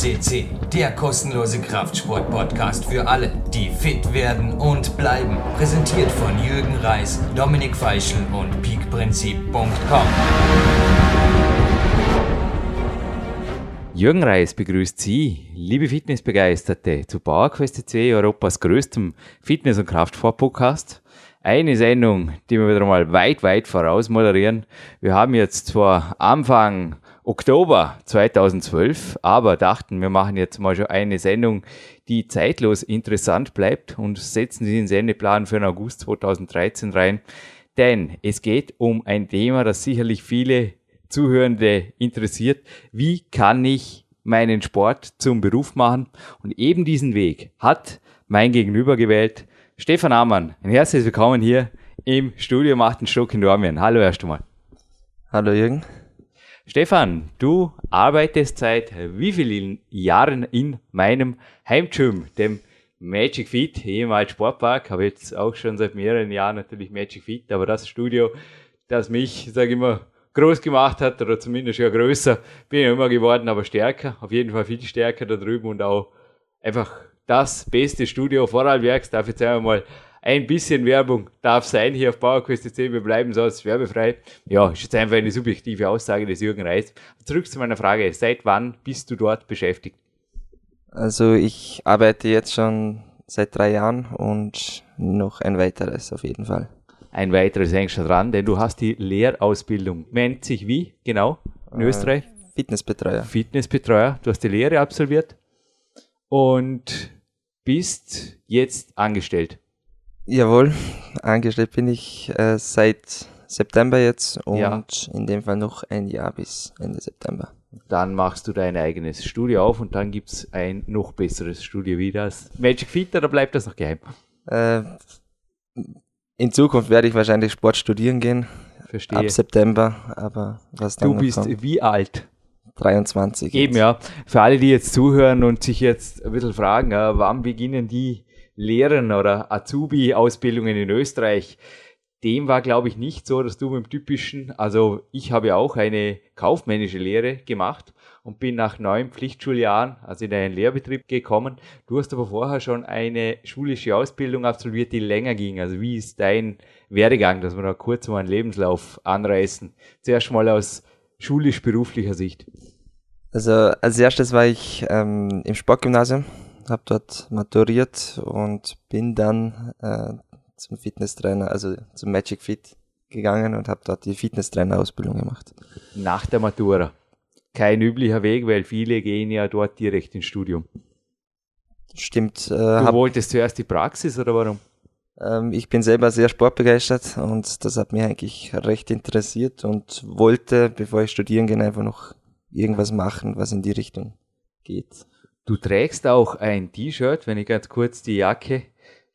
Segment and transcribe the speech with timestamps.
[0.00, 5.36] CC, der kostenlose Kraftsport-Podcast für alle, die fit werden und bleiben.
[5.58, 10.06] Präsentiert von Jürgen Reis, Dominik Feischl und peakprinzip.com.
[13.92, 21.02] Jürgen Reis begrüßt Sie, liebe Fitnessbegeisterte, zu PowerQuest C, Europas größtem Fitness- und Kraftsport-Podcast.
[21.42, 24.64] Eine Sendung, die wir wieder mal weit, weit voraus moderieren.
[25.02, 31.18] Wir haben jetzt zwar Anfang Oktober 2012, aber dachten, wir machen jetzt mal schon eine
[31.18, 31.62] Sendung,
[32.08, 37.20] die zeitlos interessant bleibt und setzen Sie den Sendeplan für den August 2013 rein.
[37.76, 40.72] Denn es geht um ein Thema, das sicherlich viele
[41.08, 42.66] Zuhörende interessiert.
[42.90, 46.08] Wie kann ich meinen Sport zum Beruf machen?
[46.42, 49.46] Und eben diesen Weg hat mein Gegenüber gewählt.
[49.76, 51.70] Stefan Amann, ein herzliches Willkommen hier
[52.04, 53.80] im Studio Macht den Stock in Dormien.
[53.80, 54.40] Hallo erst einmal.
[55.32, 55.84] Hallo Jürgen.
[56.70, 61.34] Stefan, du arbeitest seit wie vielen Jahren in meinem
[61.68, 62.60] Heimgym, dem
[63.00, 67.66] Magic Fit, ehemals Sportpark, habe jetzt auch schon seit mehreren Jahren natürlich Magic Fit, aber
[67.66, 68.30] das Studio,
[68.86, 73.08] das mich, sage ich immer, groß gemacht hat oder zumindest ja größer, bin ich immer
[73.08, 76.12] geworden, aber stärker, auf jeden Fall viel stärker da drüben und auch
[76.60, 79.82] einfach das beste Studio Vorarlbergs, darf jetzt einmal
[80.22, 84.16] ein bisschen Werbung darf sein hier auf PowerQuest Wir bleiben sonst werbefrei.
[84.46, 86.92] Ja, ist jetzt einfach eine subjektive Aussage des Jürgen Reis.
[87.24, 88.12] Zurück zu meiner Frage.
[88.12, 89.96] Seit wann bist du dort beschäftigt?
[90.90, 96.68] Also ich arbeite jetzt schon seit drei Jahren und noch ein weiteres auf jeden Fall.
[97.12, 100.06] Ein weiteres hängst du dran, denn du hast die Lehrausbildung.
[100.10, 101.38] Nennt sich wie genau
[101.72, 102.24] in äh, Österreich?
[102.54, 103.22] Fitnessbetreuer.
[103.22, 104.18] Fitnessbetreuer.
[104.22, 105.36] Du hast die Lehre absolviert
[106.28, 107.10] und
[107.64, 109.58] bist jetzt angestellt.
[110.32, 110.72] Jawohl,
[111.24, 114.84] angestellt bin ich äh, seit September jetzt und ja.
[115.12, 117.50] in dem Fall noch ein Jahr bis Ende September.
[117.88, 121.98] Dann machst du dein eigenes Studio auf und dann gibt es ein noch besseres Studio
[121.98, 123.98] wieder als Magic Fit oder bleibt das noch geheim?
[124.46, 124.82] Äh,
[126.36, 128.46] in Zukunft werde ich wahrscheinlich Sport studieren gehen.
[128.86, 129.18] Verstehe.
[129.18, 132.28] Ab September, aber was dann Du bist kommt, wie alt?
[132.76, 133.52] 23.
[133.52, 133.80] Eben, jetzt.
[133.80, 133.98] ja.
[134.26, 138.24] Für alle, die jetzt zuhören und sich jetzt ein bisschen fragen, äh, wann beginnen die
[138.60, 141.56] Lehren oder Azubi-Ausbildungen in Österreich?
[142.22, 145.78] Dem war, glaube ich, nicht so, dass du mit dem typischen, also ich habe auch
[145.78, 151.56] eine kaufmännische Lehre gemacht und bin nach neun Pflichtschuljahren, also in einen Lehrbetrieb gekommen.
[151.86, 155.58] Du hast aber vorher schon eine schulische Ausbildung absolviert, die länger ging.
[155.58, 156.58] Also wie ist dein
[156.90, 159.72] Werdegang, dass wir noch kurz mal einen Lebenslauf anreißen?
[160.02, 160.82] Zuerst mal aus
[161.18, 162.44] schulisch-beruflicher Sicht.
[163.32, 166.26] Also als erstes war ich ähm, im Sportgymnasium,
[166.70, 170.14] habe dort maturiert und bin dann äh,
[170.56, 172.76] zum Fitnesstrainer, also zum Magic Fit
[173.08, 175.54] gegangen und habe dort die Fitnesstrainer-Ausbildung gemacht.
[175.94, 176.92] Nach der Matura?
[177.54, 180.64] kein üblicher Weg, weil viele gehen ja dort direkt ins Studium.
[181.94, 182.50] Stimmt.
[182.50, 184.60] Äh, du wolltest zuerst die Praxis oder warum?
[185.20, 190.70] Ähm, ich bin selber sehr sportbegeistert und das hat mich eigentlich recht interessiert und wollte,
[190.70, 192.14] bevor ich studieren gehe, einfach noch
[192.52, 194.14] irgendwas machen, was in die Richtung
[194.62, 195.06] geht.
[195.50, 198.62] Du trägst auch ein T-Shirt, wenn ich ganz kurz die Jacke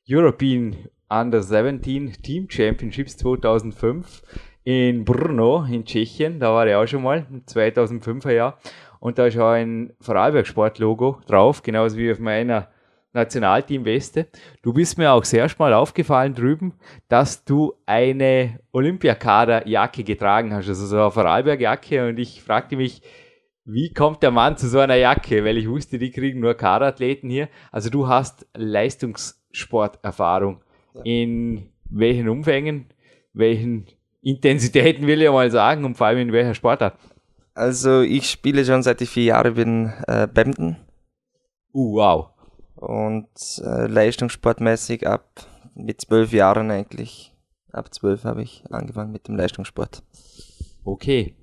[0.05, 0.75] European
[1.07, 4.21] Under 17 Team Championships 2005
[4.65, 8.59] in Brno in Tschechien, da war ich auch schon mal, im 2005er Jahr.
[8.99, 12.67] Und da ist auch ein Vorarlberg-Sport-Logo drauf, genauso wie auf meiner
[13.13, 14.27] Nationalteam-Weste.
[14.61, 16.73] Du bist mir auch sehr mal aufgefallen drüben,
[17.07, 22.09] dass du eine Olympiakader-Jacke getragen hast, also so eine Vorarlberg-Jacke.
[22.09, 23.01] Und ich fragte mich,
[23.65, 25.43] wie kommt der Mann zu so einer Jacke?
[25.43, 27.49] Weil ich wusste, die kriegen nur Kaderathleten hier.
[27.71, 30.61] Also du hast Leistungssporterfahrung.
[30.93, 31.01] Ja.
[31.03, 32.85] In welchen Umfängen,
[33.33, 33.87] welchen
[34.21, 36.97] Intensitäten will ich mal sagen und vor allem in welcher Sportart?
[37.55, 40.75] Also ich spiele schon seit ich vier Jahre bin äh, Badminton.
[41.73, 42.29] Uh, wow.
[42.75, 43.29] Und
[43.63, 47.33] äh, leistungssportmäßig ab mit zwölf Jahren eigentlich.
[47.71, 50.03] Ab zwölf habe ich angefangen mit dem Leistungssport.
[50.83, 51.35] Okay.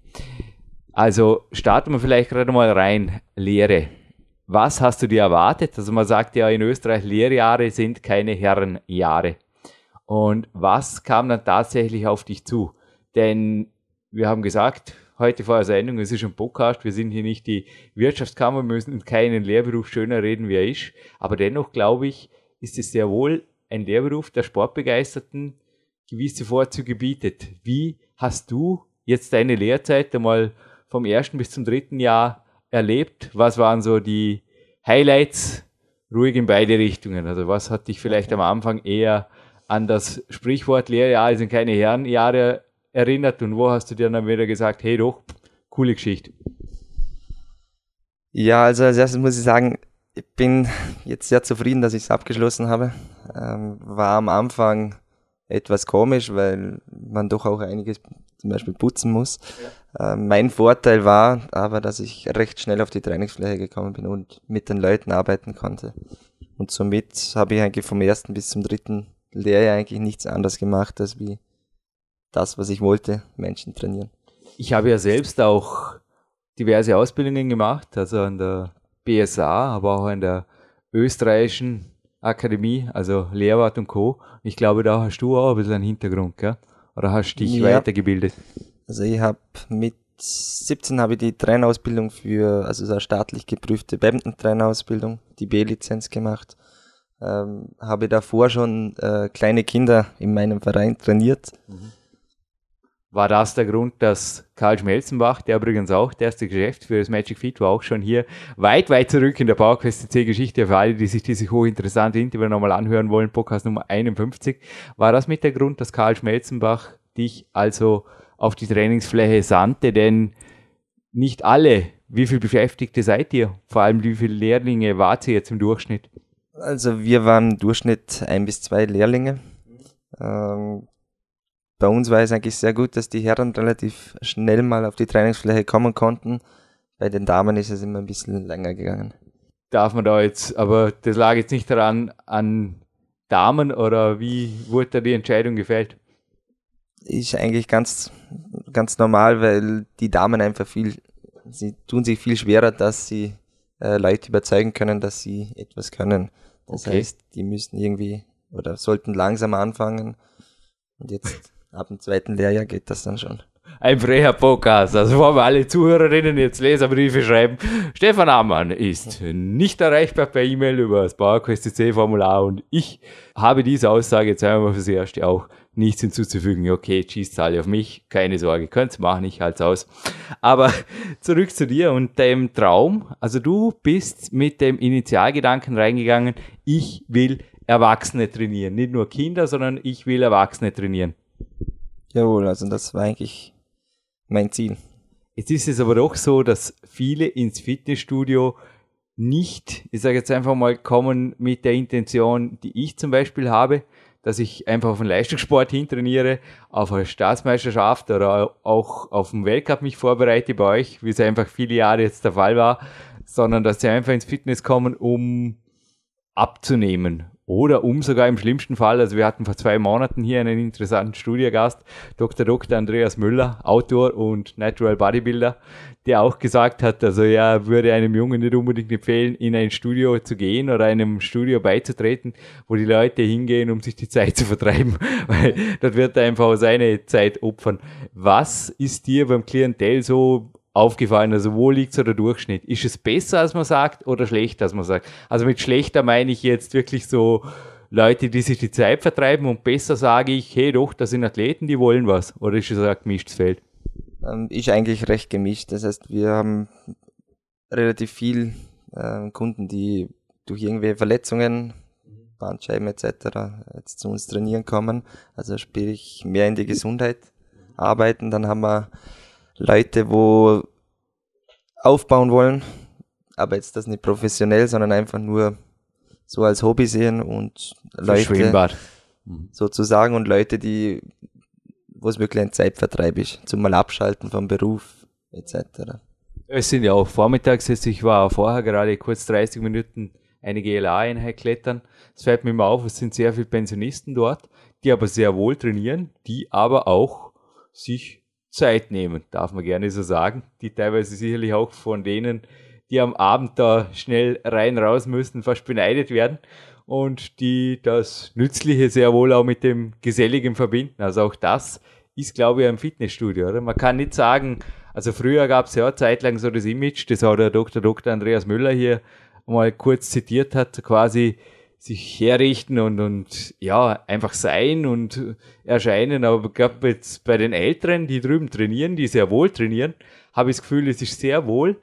[0.95, 3.23] Also starten wir vielleicht gerade mal rein.
[3.35, 3.89] Lehre.
[4.47, 5.79] Was hast du dir erwartet?
[5.79, 9.37] Also man sagt ja in Österreich, Lehrjahre sind keine Herrenjahre.
[10.05, 12.75] Und was kam dann tatsächlich auf dich zu?
[13.15, 13.69] Denn
[14.11, 17.47] wir haben gesagt, heute vor der Sendung, es ist ein Podcast, wir sind hier nicht
[17.47, 20.93] die Wirtschaftskammer, wir müssen keinen Lehrberuf schöner reden, wie er ist.
[21.19, 22.29] Aber dennoch glaube ich,
[22.61, 25.55] ist es sehr wohl ein Lehrberuf, der Sportbegeisterten
[26.11, 27.49] gewisse Vorzüge bietet.
[27.63, 30.53] Wie hast du jetzt deine Lehrzeit einmal
[30.93, 33.31] vom ersten bis zum dritten Jahr erlebt?
[33.33, 34.43] Was waren so die
[34.87, 35.65] Highlights?
[36.15, 37.27] Ruhig in beide Richtungen.
[37.27, 39.29] Also was hat dich vielleicht am Anfang eher
[39.69, 44.47] an das Sprichwort Lehrjahre sind keine Herrenjahre erinnert und wo hast du dir dann wieder
[44.47, 45.23] gesagt, hey doch,
[45.71, 46.35] coole Geschichte?
[48.33, 49.79] Ja, also als erstes muss ich sagen,
[50.15, 50.69] ich bin
[51.07, 52.93] jetzt sehr zufrieden, dass ich es abgeschlossen habe.
[53.35, 54.97] Ähm, war am Anfang
[55.49, 57.99] etwas komisch, weil man doch auch einiges
[58.37, 59.39] zum Beispiel putzen muss.
[59.63, 59.71] Ja.
[59.99, 64.41] Ähm, mein Vorteil war aber, dass ich recht schnell auf die Trainingsfläche gekommen bin und
[64.49, 65.93] mit den Leuten arbeiten konnte.
[66.57, 71.01] Und somit habe ich eigentlich vom ersten bis zum dritten Lehrjahr eigentlich nichts anderes gemacht,
[71.01, 71.39] als wie
[72.31, 74.11] das, was ich wollte, Menschen trainieren.
[74.57, 75.97] Ich habe ja selbst auch
[76.59, 78.75] diverse Ausbildungen gemacht, also an der
[79.05, 80.47] BSA, aber auch an der
[80.93, 81.87] österreichischen
[82.21, 84.21] Akademie, also Lehrwart und Co.
[84.43, 86.57] Ich glaube, da hast du auch ein bisschen einen Hintergrund, gell?
[86.95, 87.65] Oder hast dich ja.
[87.65, 88.35] weitergebildet?
[88.87, 89.39] Also ich habe
[89.69, 96.11] mit 17 habe ich die Trainerausbildung für, also so eine staatlich geprüfte Badminton-Trainerausbildung, die B-Lizenz
[96.11, 96.57] gemacht.
[97.21, 101.53] Ähm, habe davor schon äh, kleine Kinder in meinem Verein trainiert.
[101.67, 101.93] Mhm.
[103.11, 107.39] War das der Grund, dass Karl Schmelzenbach, der übrigens auch der erste Geschäftsführer des Magic
[107.39, 108.25] Fit war, auch schon hier
[108.57, 112.49] weit, weit zurück in der PowerQuest C Geschichte für alle, die sich diese hochinteressante Interview
[112.49, 114.61] nochmal anhören wollen, Podcast Nummer 51.
[114.97, 118.07] War das mit der Grund, dass Karl Schmelzenbach dich also
[118.43, 119.93] auf die Trainingsfläche sandte?
[119.93, 120.35] Denn
[121.13, 123.59] nicht alle, wie viele Beschäftigte seid ihr?
[123.69, 126.11] Vor allem, wie viele Lehrlinge wart ihr jetzt im Durchschnitt?
[126.53, 129.41] Also wir waren im Durchschnitt ein bis zwei Lehrlinge.
[130.21, 130.89] Ähm,
[131.79, 135.07] bei uns war es eigentlich sehr gut, dass die Herren relativ schnell mal auf die
[135.07, 136.41] Trainingsfläche kommen konnten.
[136.99, 139.15] Bei den Damen ist es immer ein bisschen länger gegangen.
[139.71, 142.83] Darf man da jetzt, aber das lag jetzt nicht daran an
[143.29, 145.97] Damen oder wie wurde da die Entscheidung gefällt?
[147.05, 148.11] Ist eigentlich ganz,
[148.73, 150.97] ganz normal, weil die Damen einfach viel,
[151.51, 153.35] sie tun sich viel schwerer, dass sie
[153.81, 156.31] äh, Leute überzeugen können, dass sie etwas können.
[156.67, 156.99] Das okay.
[156.99, 160.17] heißt, die müssen irgendwie oder sollten langsam anfangen.
[160.99, 163.43] Und jetzt ab dem zweiten Lehrjahr geht das dann schon.
[163.81, 164.95] Ein frecher Podcast.
[164.95, 167.57] Also wollen wir alle Zuhörerinnen jetzt Leserbriefe schreiben.
[167.95, 173.01] Stefan Amann ist nicht erreichbar per E-Mail über das PowerQuest C Formular und ich
[173.37, 176.69] habe diese Aussage jetzt einmal fürs Erste auch nichts hinzuzufügen.
[176.71, 179.87] Okay, schießt alle auf mich, keine Sorge, könnt's machen, ich halt's aus.
[180.41, 180.73] Aber
[181.21, 183.15] zurück zu dir und deinem Traum.
[183.21, 186.35] Also du bist mit dem Initialgedanken reingegangen,
[186.65, 188.75] ich will Erwachsene trainieren.
[188.75, 191.15] Nicht nur Kinder, sondern ich will Erwachsene trainieren.
[192.13, 193.55] Jawohl, also das war eigentlich
[194.29, 194.77] mein Ziel.
[195.35, 198.57] Jetzt ist es aber doch so, dass viele ins Fitnessstudio
[199.17, 203.85] nicht, ich sage jetzt einfach mal, kommen mit der Intention, die ich zum Beispiel habe,
[204.23, 206.39] dass ich einfach auf einen Leistungssport hintrainiere,
[206.71, 211.49] auf eine Staatsmeisterschaft oder auch auf den Weltcup mich vorbereite bei euch, wie es einfach
[211.49, 212.79] viele Jahre jetzt der Fall war,
[213.25, 215.57] sondern dass sie einfach ins Fitness kommen, um
[216.35, 220.59] abzunehmen, oder um sogar im schlimmsten Fall, also wir hatten vor zwei Monaten hier einen
[220.59, 221.81] interessanten Studiogast,
[222.17, 222.47] Dr.
[222.47, 222.79] Dr.
[222.79, 225.57] Andreas Müller, Autor und Natural Bodybuilder,
[226.07, 230.19] der auch gesagt hat, also er würde einem Jungen nicht unbedingt empfehlen, in ein Studio
[230.21, 232.33] zu gehen oder einem Studio beizutreten,
[232.69, 234.97] wo die Leute hingehen, um sich die Zeit zu vertreiben,
[235.27, 237.81] weil dort wird er einfach seine Zeit opfern.
[238.13, 241.33] Was ist dir beim Klientel so aufgefallen?
[241.33, 242.65] Also wo liegt so der Durchschnitt?
[242.65, 245.07] Ist es besser, als man sagt, oder schlechter, als man sagt?
[245.29, 247.45] Also mit schlechter meine ich jetzt wirklich so
[247.91, 251.67] Leute, die sich die Zeit vertreiben und besser sage ich, hey doch, das sind Athleten,
[251.67, 252.35] die wollen was.
[252.41, 253.61] Oder ist es ein gemischtes Feld?
[254.25, 255.73] Ähm, ist eigentlich recht gemischt.
[255.73, 256.69] Das heißt, wir haben
[257.71, 258.55] relativ viel
[258.93, 260.09] äh, Kunden, die
[260.47, 261.75] durch irgendwelche Verletzungen,
[262.39, 263.05] Bandscheiben etc.
[263.75, 265.03] jetzt zu uns trainieren kommen.
[265.37, 267.19] Also sprich mehr in die Gesundheit
[267.77, 268.31] arbeiten.
[268.31, 268.89] Dann haben wir
[269.57, 270.63] Leute, wo
[271.83, 272.63] aufbauen wollen,
[273.37, 275.57] aber jetzt das nicht professionell, sondern einfach nur
[276.27, 278.79] so als Hobby sehen und Leute
[279.25, 279.49] mhm.
[279.53, 281.03] sozusagen und Leute, die
[282.03, 286.01] wo es wirklich ein Zeitvertreib ist, zum mal abschalten vom Beruf etc.
[286.49, 291.37] Es sind ja auch vormittags jetzt, ich war vorher gerade kurz 30 Minuten eine GLA-Einheit
[291.37, 291.83] klettern.
[292.17, 294.49] Es fällt mir immer auf, es sind sehr viele Pensionisten dort,
[294.83, 297.33] die aber sehr wohl trainieren, die aber auch
[297.73, 298.22] sich
[298.53, 302.43] Zeit nehmen, darf man gerne so sagen, die teilweise sicherlich auch von denen,
[302.91, 306.39] die am Abend da schnell rein raus müssen, fast beneidet werden
[306.85, 311.03] und die das Nützliche sehr wohl auch mit dem Geselligen verbinden.
[311.03, 311.81] Also auch das
[312.15, 313.63] ist, glaube ich, ein Fitnessstudio, oder?
[313.63, 314.59] Man kann nicht sagen,
[314.93, 317.81] also früher gab es ja zeitlang so das Image, das auch der Dr.
[317.81, 318.13] Dr.
[318.13, 319.01] Andreas Müller hier
[319.47, 321.39] mal kurz zitiert hat, quasi
[321.83, 325.35] sich herrichten und, und ja, einfach sein und
[325.65, 326.25] erscheinen.
[326.25, 329.95] Aber ich glaube, jetzt bei den Älteren, die drüben trainieren, die sehr wohl trainieren,
[330.33, 331.77] habe ich das Gefühl, es ist sehr wohl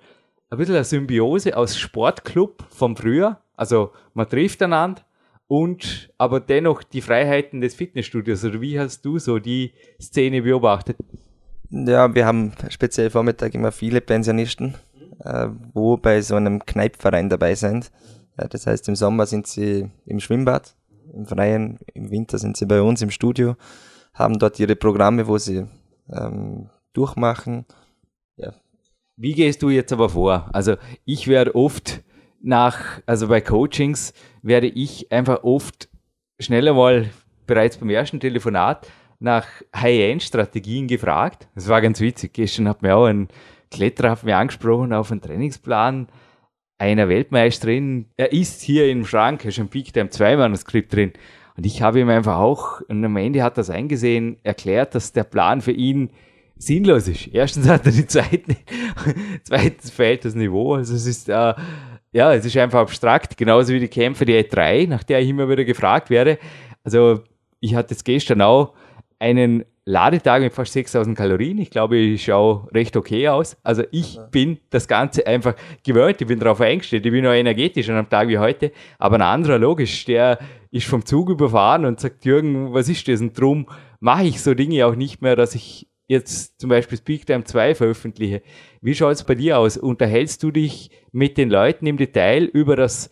[0.50, 3.40] ein bisschen eine Symbiose aus Sportclub vom Früher.
[3.58, 5.02] Also man trifft einander
[5.48, 8.46] und aber dennoch die Freiheiten des Fitnessstudios.
[8.46, 10.96] Oder wie hast du so die Szene beobachtet?
[11.72, 14.76] Ja, wir haben speziell Vormittag immer viele Pensionisten,
[15.24, 17.92] äh, wo bei so einem Kneipverein dabei sind.
[18.40, 20.76] Äh, das heißt, im Sommer sind sie im Schwimmbad,
[21.14, 23.56] im Freien, im Winter sind sie bei uns im Studio,
[24.14, 25.66] haben dort ihre Programme, wo sie
[26.12, 27.66] ähm, durchmachen.
[28.38, 28.54] Ja.
[29.16, 30.50] Wie gehst du jetzt aber vor?
[30.54, 32.04] Also ich werde oft
[32.42, 35.90] nach, also bei Coachings werde ich einfach oft
[36.40, 37.10] schneller mal
[37.46, 38.88] bereits beim ersten Telefonat
[39.20, 41.50] nach High-End-Strategien gefragt.
[41.56, 42.34] Das war ganz witzig.
[42.34, 43.28] Gestern hat mir auch ein
[43.72, 46.08] Kletterer hat mir angesprochen auf einen Trainingsplan
[46.80, 48.06] einer Weltmeisterin.
[48.18, 51.14] Er ist hier im Schrank, er ist im Peak Time 2 Manuskript drin.
[51.56, 55.12] Und ich habe ihm einfach auch, und am Ende hat er das eingesehen, erklärt, dass
[55.12, 56.10] der Plan für ihn
[56.56, 57.28] sinnlos ist.
[57.34, 58.00] Erstens hat er die
[58.48, 58.64] nicht,
[59.44, 60.76] zweitens fehlt das Niveau.
[60.76, 61.54] Also es ist, äh,
[62.14, 65.50] ja, es ist einfach abstrakt, genauso wie die Kämpfe der E3, nach der ich immer
[65.50, 66.40] wieder gefragt werde.
[66.84, 67.24] Also
[67.60, 68.74] ich hatte es gestern auch
[69.20, 71.58] einen Ladetag mit fast 6000 Kalorien.
[71.58, 73.58] Ich glaube, ich schaue recht okay aus.
[73.64, 76.22] Also ich bin das Ganze einfach gewöhnt.
[76.22, 77.08] Ich bin darauf eingestellt.
[77.08, 78.72] Ich bin noch energetisch an einem Tag wie heute.
[79.00, 80.38] Aber ein anderer, logisch, der
[80.70, 83.20] ist vom Zug überfahren und sagt, Jürgen, was ist das?
[83.20, 83.66] Und drum
[84.00, 87.74] mache ich so Dinge auch nicht mehr, dass ich jetzt zum Beispiel Speak Time 2
[87.74, 88.44] veröffentliche.
[88.82, 89.76] Wie schaut es bei dir aus?
[89.76, 93.10] Unterhältst du dich mit den Leuten im Detail über das,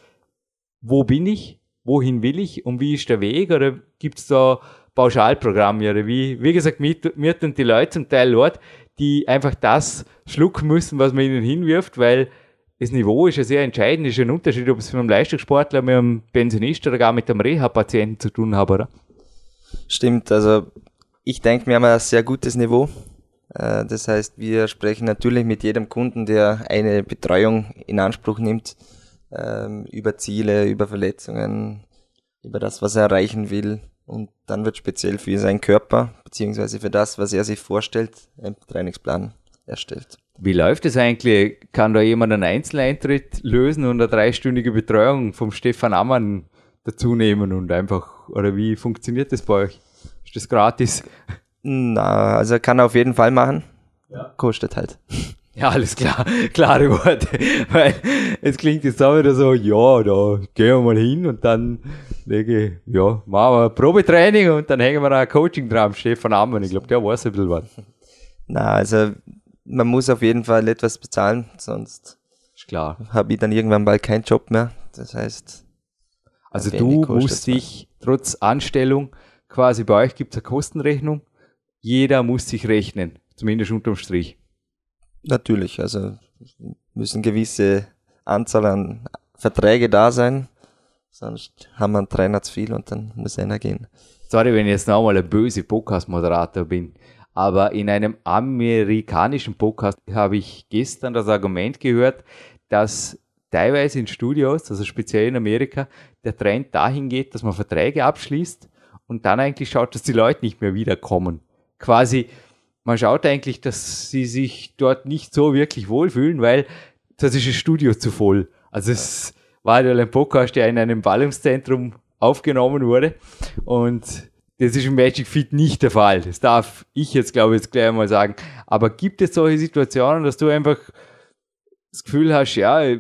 [0.82, 3.50] wo bin ich, wohin will ich und wie ist der Weg?
[3.50, 4.60] Oder gibt es da
[4.98, 8.60] Pauschalprogramme oder wie, wie gesagt, mir, mir die Leute zum Teil dort,
[8.98, 12.30] die einfach das schlucken müssen, was man ihnen hinwirft, weil
[12.80, 15.96] das Niveau ist ja sehr entscheidend, ist ein Unterschied, ob es mit einem Leistungssportler, mit
[15.96, 18.90] einem Pensionist oder gar mit einem Reha-Patienten zu tun habe, oder?
[19.88, 20.66] Stimmt, also
[21.24, 22.90] ich denke, wir haben ein sehr gutes Niveau.
[23.54, 28.76] Äh, das heißt, wir sprechen natürlich mit jedem Kunden, der eine Betreuung in Anspruch nimmt,
[29.32, 31.86] ähm, über Ziele, über Verletzungen,
[32.44, 33.82] über das, was er erreichen will.
[34.08, 38.56] Und dann wird speziell für seinen Körper, beziehungsweise für das, was er sich vorstellt, ein
[38.68, 39.34] Trainingsplan
[39.66, 40.18] erstellt.
[40.40, 41.60] Wie läuft es eigentlich?
[41.74, 46.46] Kann da jemand einen Einzeleintritt lösen und eine dreistündige Betreuung vom Stefan Ammann
[46.86, 49.80] dazu nehmen und einfach, oder wie funktioniert das bei euch?
[50.24, 51.04] Ist das gratis?
[51.62, 53.64] Na, also kann er auf jeden Fall machen.
[54.10, 54.34] Ja.
[54.38, 54.98] Kostet halt.
[55.58, 56.24] Ja, alles klar,
[56.54, 57.28] klare Worte.
[57.72, 57.96] Weil
[58.44, 61.80] es klingt jetzt auch wieder so, ja, da gehen wir mal hin und dann
[62.26, 66.62] lege, ja, machen wir ein Probetraining und dann hängen wir ein Coaching dran, Stefan Ammann.
[66.62, 67.64] Ich glaube, der weiß ein bisschen was.
[68.46, 69.14] Na, also
[69.66, 72.20] man muss auf jeden Fall etwas bezahlen, sonst
[72.56, 72.98] ist klar.
[73.10, 74.72] habe ich dann irgendwann bald keinen Job mehr.
[74.96, 75.66] Das heißt.
[76.52, 79.10] Also du musst dich trotz Anstellung,
[79.50, 81.22] quasi bei euch gibt es eine Kostenrechnung,
[81.82, 84.38] jeder muss sich rechnen, zumindest unterm Strich.
[85.24, 86.18] Natürlich, also
[86.94, 87.88] müssen gewisse
[88.26, 90.48] Anzahl an Verträge da sein,
[91.10, 93.88] sonst haben wir einen Trainer zu viel und dann muss einer gehen.
[94.30, 96.94] Sorry, wenn ich jetzt nochmal ein böse Podcast-Moderator bin,
[97.34, 102.24] aber in einem amerikanischen Podcast habe ich gestern das Argument gehört,
[102.68, 103.18] dass
[103.52, 105.88] teilweise in Studios, also speziell in Amerika,
[106.24, 108.68] der Trend dahin geht, dass man Verträge abschließt
[109.08, 111.42] und dann eigentlich schaut, dass die Leute nicht mehr wiederkommen.
[111.80, 112.28] Quasi,
[112.88, 116.66] man schaut eigentlich, dass sie sich dort nicht so wirklich wohlfühlen, weil
[117.18, 118.48] das ist ein Studio zu voll.
[118.72, 123.16] Also es war ja ein Podcast, der in einem Ballungszentrum aufgenommen wurde
[123.66, 126.22] und das ist im Magic Fit nicht der Fall.
[126.22, 128.36] Das darf ich jetzt, glaube ich, jetzt gleich mal sagen.
[128.66, 130.78] Aber gibt es solche Situationen, dass du einfach
[131.92, 132.96] das Gefühl hast, ja,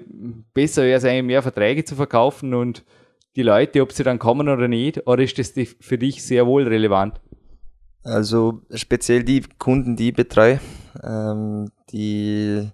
[0.53, 2.84] besser wäre es eigentlich mehr Verträge zu verkaufen und
[3.38, 6.67] die Leute, ob sie dann kommen oder nicht, oder ist das für dich sehr wohl
[6.67, 7.22] relevant?
[8.08, 10.60] Also speziell die Kunden, die ich betreue,
[11.04, 12.70] ähm, die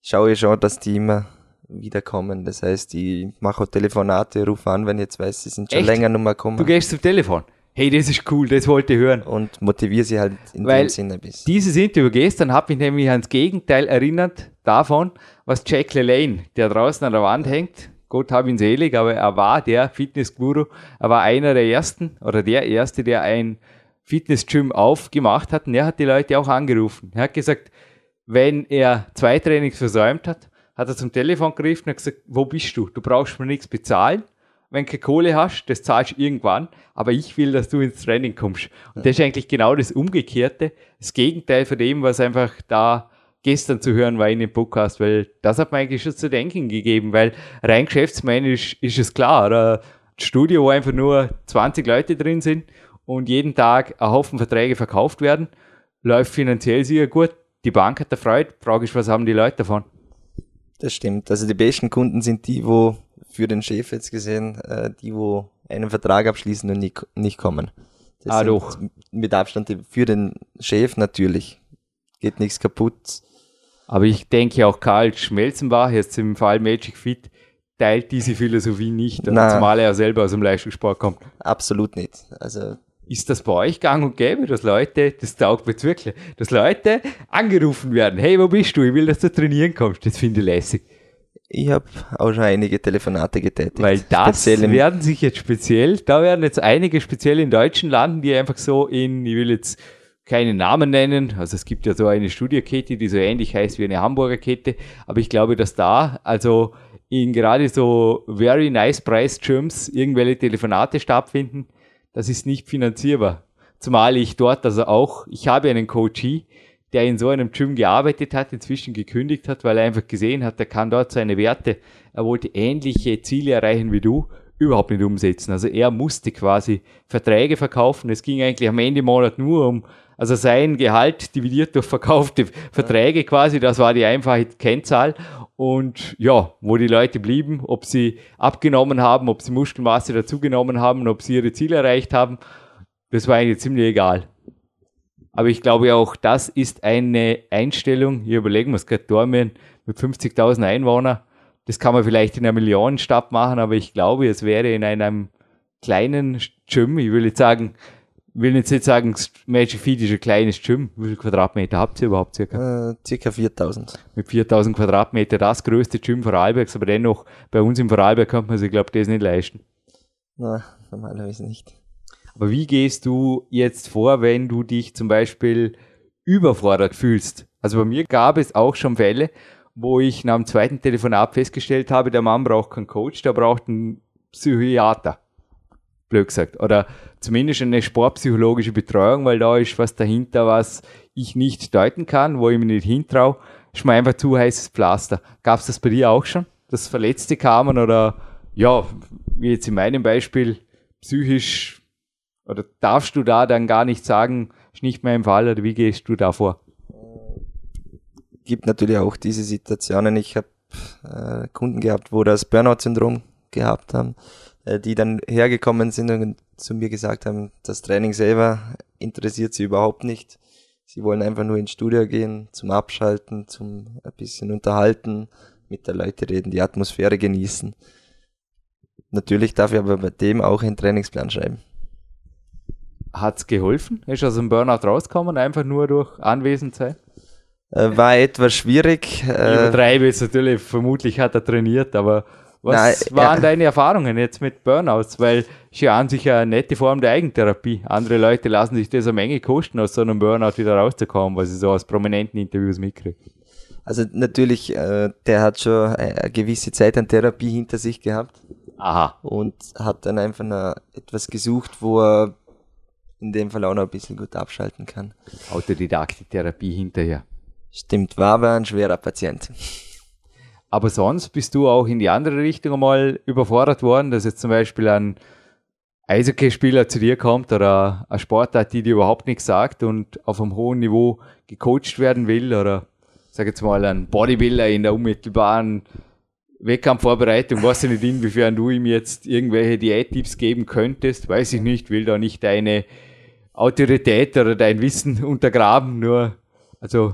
[0.00, 1.26] schaue ich schon, dass die immer
[1.68, 2.44] wiederkommen.
[2.44, 5.80] Das heißt, ich mache auch Telefonate, rufe an, wenn ich jetzt weiß, sie sind schon
[5.80, 5.88] Echt?
[5.88, 6.56] länger noch mal gekommen.
[6.56, 7.44] Du gehst zum Telefon?
[7.74, 9.22] Hey, das ist cool, das wollte ich hören.
[9.22, 11.44] Und motiviere sie halt in Weil dem Sinne ein bisschen.
[11.46, 15.12] Dieses Interview gestern hat mich nämlich ans Gegenteil erinnert davon,
[15.46, 19.36] was Jack LaLanne, der draußen an der Wand hängt, Gott hab ihn selig, aber er
[19.36, 20.66] war der Fitnessguru,
[21.00, 23.56] er war einer der ersten oder der erste, der ein
[24.04, 27.10] Fitnessgym aufgemacht hat und er hat die Leute auch angerufen.
[27.14, 27.70] Er hat gesagt,
[28.26, 32.76] wenn er zwei Trainings versäumt hat, hat er zum Telefon gegriffen und gesagt, wo bist
[32.76, 32.88] du?
[32.88, 34.24] Du brauchst mir nichts bezahlen.
[34.70, 38.02] Wenn du keine Kohle hast, das zahlst du irgendwann, aber ich will, dass du ins
[38.02, 38.70] Training kommst.
[38.94, 43.10] Und das ist eigentlich genau das Umgekehrte, das Gegenteil von dem, was einfach da
[43.42, 46.68] gestern zu hören war in dem Podcast, weil das hat mir eigentlich schon zu denken
[46.68, 47.32] gegeben, weil
[47.62, 49.50] rein geschäftsmännisch ist es klar?
[49.52, 49.78] Ein
[50.18, 52.64] Studio, wo einfach nur 20 Leute drin sind
[53.16, 55.48] und jeden Tag ein Haufen Verträge verkauft werden,
[56.02, 57.34] läuft finanziell sehr gut.
[57.64, 58.54] Die Bank hat erfreut.
[58.60, 59.84] Frage ist, was haben die Leute davon?
[60.78, 61.30] Das stimmt.
[61.30, 62.96] Also die besten Kunden sind die, wo
[63.30, 67.70] für den Chef jetzt gesehen, äh, die, wo einen Vertrag abschließen und nicht, nicht kommen.
[68.24, 68.78] Das ah, doch.
[69.10, 71.60] Mit Abstand für den Chef natürlich.
[72.20, 73.22] Geht nichts kaputt.
[73.86, 77.30] Aber ich denke auch Karl Schmelzenbach, jetzt im Fall Magic Fit,
[77.78, 79.50] teilt diese Philosophie nicht, Nein.
[79.50, 81.18] zumal er selber aus dem Leistungssport kommt.
[81.40, 82.24] Absolut nicht.
[82.38, 86.14] Also Ist das bei euch gang und gäbe, dass Leute, das taugt mir jetzt wirklich,
[86.36, 88.82] dass Leute angerufen werden, hey, wo bist du?
[88.82, 90.06] Ich will, dass du trainieren kommst.
[90.06, 90.82] Das finde ich lässig.
[91.48, 91.84] ich habe
[92.18, 93.80] auch schon einige Telefonate getätigt.
[93.80, 98.34] Weil das werden sich jetzt speziell, da werden jetzt einige speziell in Deutschen landen, die
[98.34, 99.78] einfach so in, ich will jetzt
[100.24, 103.84] keine Namen nennen, also es gibt ja so eine Studierkette, die so ähnlich heißt wie
[103.84, 106.74] eine Hamburger Kette, aber ich glaube, dass da, also
[107.10, 111.66] in gerade so very nice price Gyms irgendwelche Telefonate stattfinden,
[112.12, 113.42] das ist nicht finanzierbar.
[113.78, 116.46] Zumal ich dort also auch, ich habe einen Coachee,
[116.92, 120.60] der in so einem Gym gearbeitet hat, inzwischen gekündigt hat, weil er einfach gesehen hat,
[120.60, 121.78] er kann dort seine Werte,
[122.12, 124.28] er wollte ähnliche Ziele erreichen wie du,
[124.58, 125.52] überhaupt nicht umsetzen.
[125.52, 128.10] Also er musste quasi Verträge verkaufen.
[128.10, 129.84] Es ging eigentlich am Ende Monat nur um,
[130.16, 135.14] also sein Gehalt dividiert durch verkaufte Verträge quasi, das war die einfache Kennzahl.
[135.62, 141.06] Und ja, wo die Leute blieben, ob sie abgenommen haben, ob sie Muskelmasse dazugenommen haben,
[141.06, 142.38] ob sie ihre Ziele erreicht haben,
[143.10, 144.26] das war eigentlich ziemlich egal.
[145.30, 148.22] Aber ich glaube auch, das ist eine Einstellung.
[148.22, 149.52] Hier überlegen wir es gerade, Dormien
[149.86, 151.20] mit 50.000 Einwohnern.
[151.66, 155.28] Das kann man vielleicht in einer Millionenstadt machen, aber ich glaube, es wäre in einem
[155.80, 157.74] kleinen Gym, ich will jetzt sagen,
[158.34, 159.14] will jetzt nicht sagen,
[159.46, 160.90] Magic Feet ist ein kleines Gym.
[160.96, 162.90] Wie viele Quadratmeter habt ihr überhaupt circa?
[162.90, 163.98] äh, circa 4000.
[164.14, 168.58] Mit 4000 Quadratmeter, das größte Gym Vorarlbergs, aber dennoch, bei uns im Vorarlberg kann man
[168.58, 169.60] sich, glaube ich, das nicht leisten.
[170.36, 171.74] Na, normalerweise nicht.
[172.34, 175.76] Aber wie gehst du jetzt vor, wenn du dich zum Beispiel
[176.24, 177.46] überfordert fühlst?
[177.60, 179.30] Also bei mir gab es auch schon Fälle,
[179.74, 183.68] wo ich nach dem zweiten Telefonat festgestellt habe, der Mann braucht keinen Coach, der braucht
[183.68, 184.00] einen
[184.32, 185.18] Psychiater.
[186.08, 186.60] Blöd gesagt.
[186.60, 186.86] Oder
[187.22, 190.82] zumindest eine sportpsychologische Betreuung, weil da ist was dahinter, was
[191.14, 193.36] ich nicht deuten kann, wo ich mir nicht hintraue.
[193.72, 195.22] Ist mir einfach zu heißes Pflaster.
[195.42, 196.46] Gab es das bei dir auch schon?
[196.68, 198.16] Dass Verletzte kamen oder
[198.54, 198.84] ja,
[199.36, 200.58] wie jetzt in meinem Beispiel,
[201.00, 201.82] psychisch
[202.44, 205.74] oder darfst du da dann gar nicht sagen, ist nicht mehr im Fall oder wie
[205.74, 206.60] gehst du da vor?
[208.44, 210.16] Gibt natürlich auch diese Situationen.
[210.16, 210.48] Ich habe
[211.04, 214.16] äh, Kunden gehabt, wo das Burnout-Syndrom gehabt haben,
[214.64, 220.04] die dann hergekommen sind und zu mir gesagt haben, das Training selber interessiert sie überhaupt
[220.04, 220.38] nicht.
[220.84, 225.28] Sie wollen einfach nur ins Studio gehen, zum Abschalten, zum ein bisschen unterhalten,
[225.68, 227.74] mit der Leute reden, die Atmosphäre genießen.
[229.10, 231.58] Natürlich darf ich aber bei dem auch einen Trainingsplan schreiben.
[233.12, 234.02] Hat's geholfen?
[234.06, 236.96] Ist aus dem Burnout rausgekommen, einfach nur durch Anwesenheit?
[237.70, 239.22] Äh, war etwas schwierig.
[239.22, 242.24] Ich Äh, übertreibe jetzt natürlich, vermutlich hat er trainiert, aber
[242.62, 243.40] was Nein, waren ja.
[243.40, 245.18] deine Erfahrungen jetzt mit Burnouts?
[245.18, 247.82] Weil ist ja an sich eine nette Form der Eigentherapie.
[247.84, 251.52] Andere Leute lassen sich das eine Menge kosten, aus so einem Burnout wieder rauszukommen, was
[251.52, 253.16] ich so aus prominenten Interviews mitkriege.
[253.84, 258.40] also natürlich, äh, der hat schon eine gewisse Zeit an Therapie hinter sich gehabt.
[258.78, 259.16] Aha.
[259.22, 262.34] und hat dann einfach noch etwas gesucht, wo er
[263.20, 265.14] in dem Fall auch noch ein bisschen gut abschalten kann.
[265.52, 267.22] Autodidaktik-Therapie hinterher.
[267.70, 269.50] Stimmt, war aber ein schwerer Patient.
[270.72, 274.48] Aber sonst bist du auch in die andere Richtung einmal überfordert worden, dass jetzt zum
[274.48, 275.16] Beispiel ein
[276.06, 280.56] Eishockeyspieler zu dir kommt oder eine Sportart, die dir überhaupt nichts sagt und auf einem
[280.56, 282.86] hohen Niveau gecoacht werden will oder
[283.30, 285.82] sag jetzt mal ein Bodybuilder in der unmittelbaren
[286.58, 291.90] Wettkampfvorbereitung, weiß ich nicht, inwiefern du ihm jetzt irgendwelche Diättipps geben könntest, weiß ich nicht,
[291.90, 292.86] will da nicht deine
[293.52, 296.34] Autorität oder dein Wissen untergraben, nur,
[296.80, 297.12] also,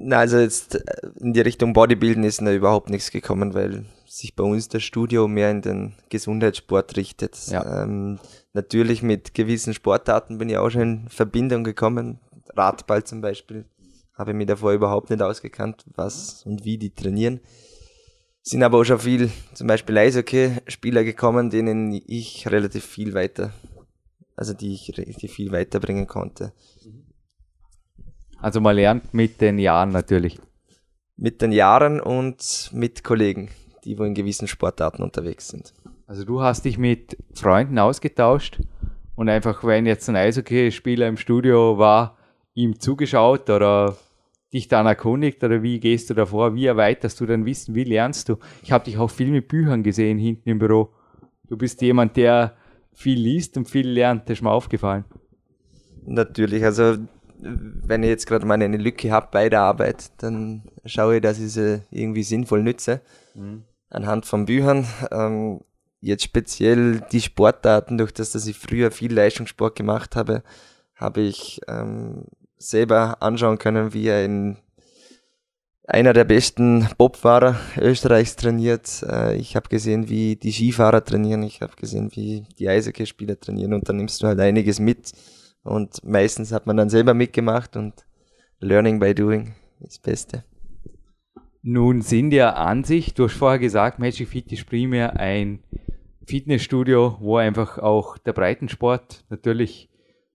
[0.00, 4.36] Na, also jetzt äh, in die Richtung Bodybuilding ist da überhaupt nichts gekommen, weil sich
[4.36, 7.36] bei uns das Studio mehr in den Gesundheitssport richtet.
[7.48, 7.82] Ja.
[7.82, 8.20] Ähm,
[8.52, 12.20] natürlich mit gewissen Sportarten bin ich auch schon in Verbindung gekommen.
[12.56, 13.64] Radball zum Beispiel
[14.14, 17.40] habe ich mich davor überhaupt nicht ausgekannt, was und wie die trainieren.
[18.42, 23.52] Sind aber auch schon viel, zum Beispiel Eishockey-Spieler gekommen, denen ich relativ viel weiter,
[24.36, 26.52] also die ich relativ viel weiterbringen konnte.
[28.40, 30.38] Also man lernt mit den Jahren natürlich.
[31.16, 33.48] Mit den Jahren und mit Kollegen,
[33.84, 35.74] die wo in gewissen Sportarten unterwegs sind.
[36.06, 38.60] Also du hast dich mit Freunden ausgetauscht
[39.16, 42.16] und einfach, wenn jetzt ein Eishockeyspieler im Studio war,
[42.54, 43.96] ihm zugeschaut oder
[44.52, 48.28] dich dann erkundigt oder wie gehst du davor, wie erweiterst du dein Wissen, wie lernst
[48.28, 48.36] du?
[48.62, 50.90] Ich habe dich auch viel mit Büchern gesehen hinten im Büro.
[51.48, 52.56] Du bist jemand, der
[52.92, 55.04] viel liest und viel lernt, das ist mir aufgefallen.
[56.06, 56.96] Natürlich, also
[57.40, 61.38] wenn ich jetzt gerade mal eine Lücke habe bei der Arbeit, dann schaue ich, dass
[61.38, 63.00] ich sie irgendwie sinnvoll nütze.
[63.90, 64.86] Anhand von Büchern.
[65.10, 65.60] Ähm,
[66.00, 70.42] jetzt speziell die Sportarten, durch das, dass ich früher viel Leistungssport gemacht habe,
[70.94, 72.24] habe ich ähm,
[72.58, 74.58] selber anschauen können, wie ein
[75.88, 79.02] einer der besten Bobfahrer Österreichs trainiert.
[79.08, 81.42] Äh, ich habe gesehen, wie die Skifahrer trainieren.
[81.42, 83.72] Ich habe gesehen, wie die Eishockeyspieler trainieren.
[83.72, 85.12] Und dann nimmst du halt einiges mit.
[85.68, 88.06] Und meistens hat man dann selber mitgemacht und
[88.58, 90.44] Learning by Doing ist das Beste.
[91.60, 95.62] Nun sind ja an sich, du hast vorher gesagt, Magic Fit ist primär ein
[96.26, 99.90] Fitnessstudio, wo einfach auch der Breitensport natürlich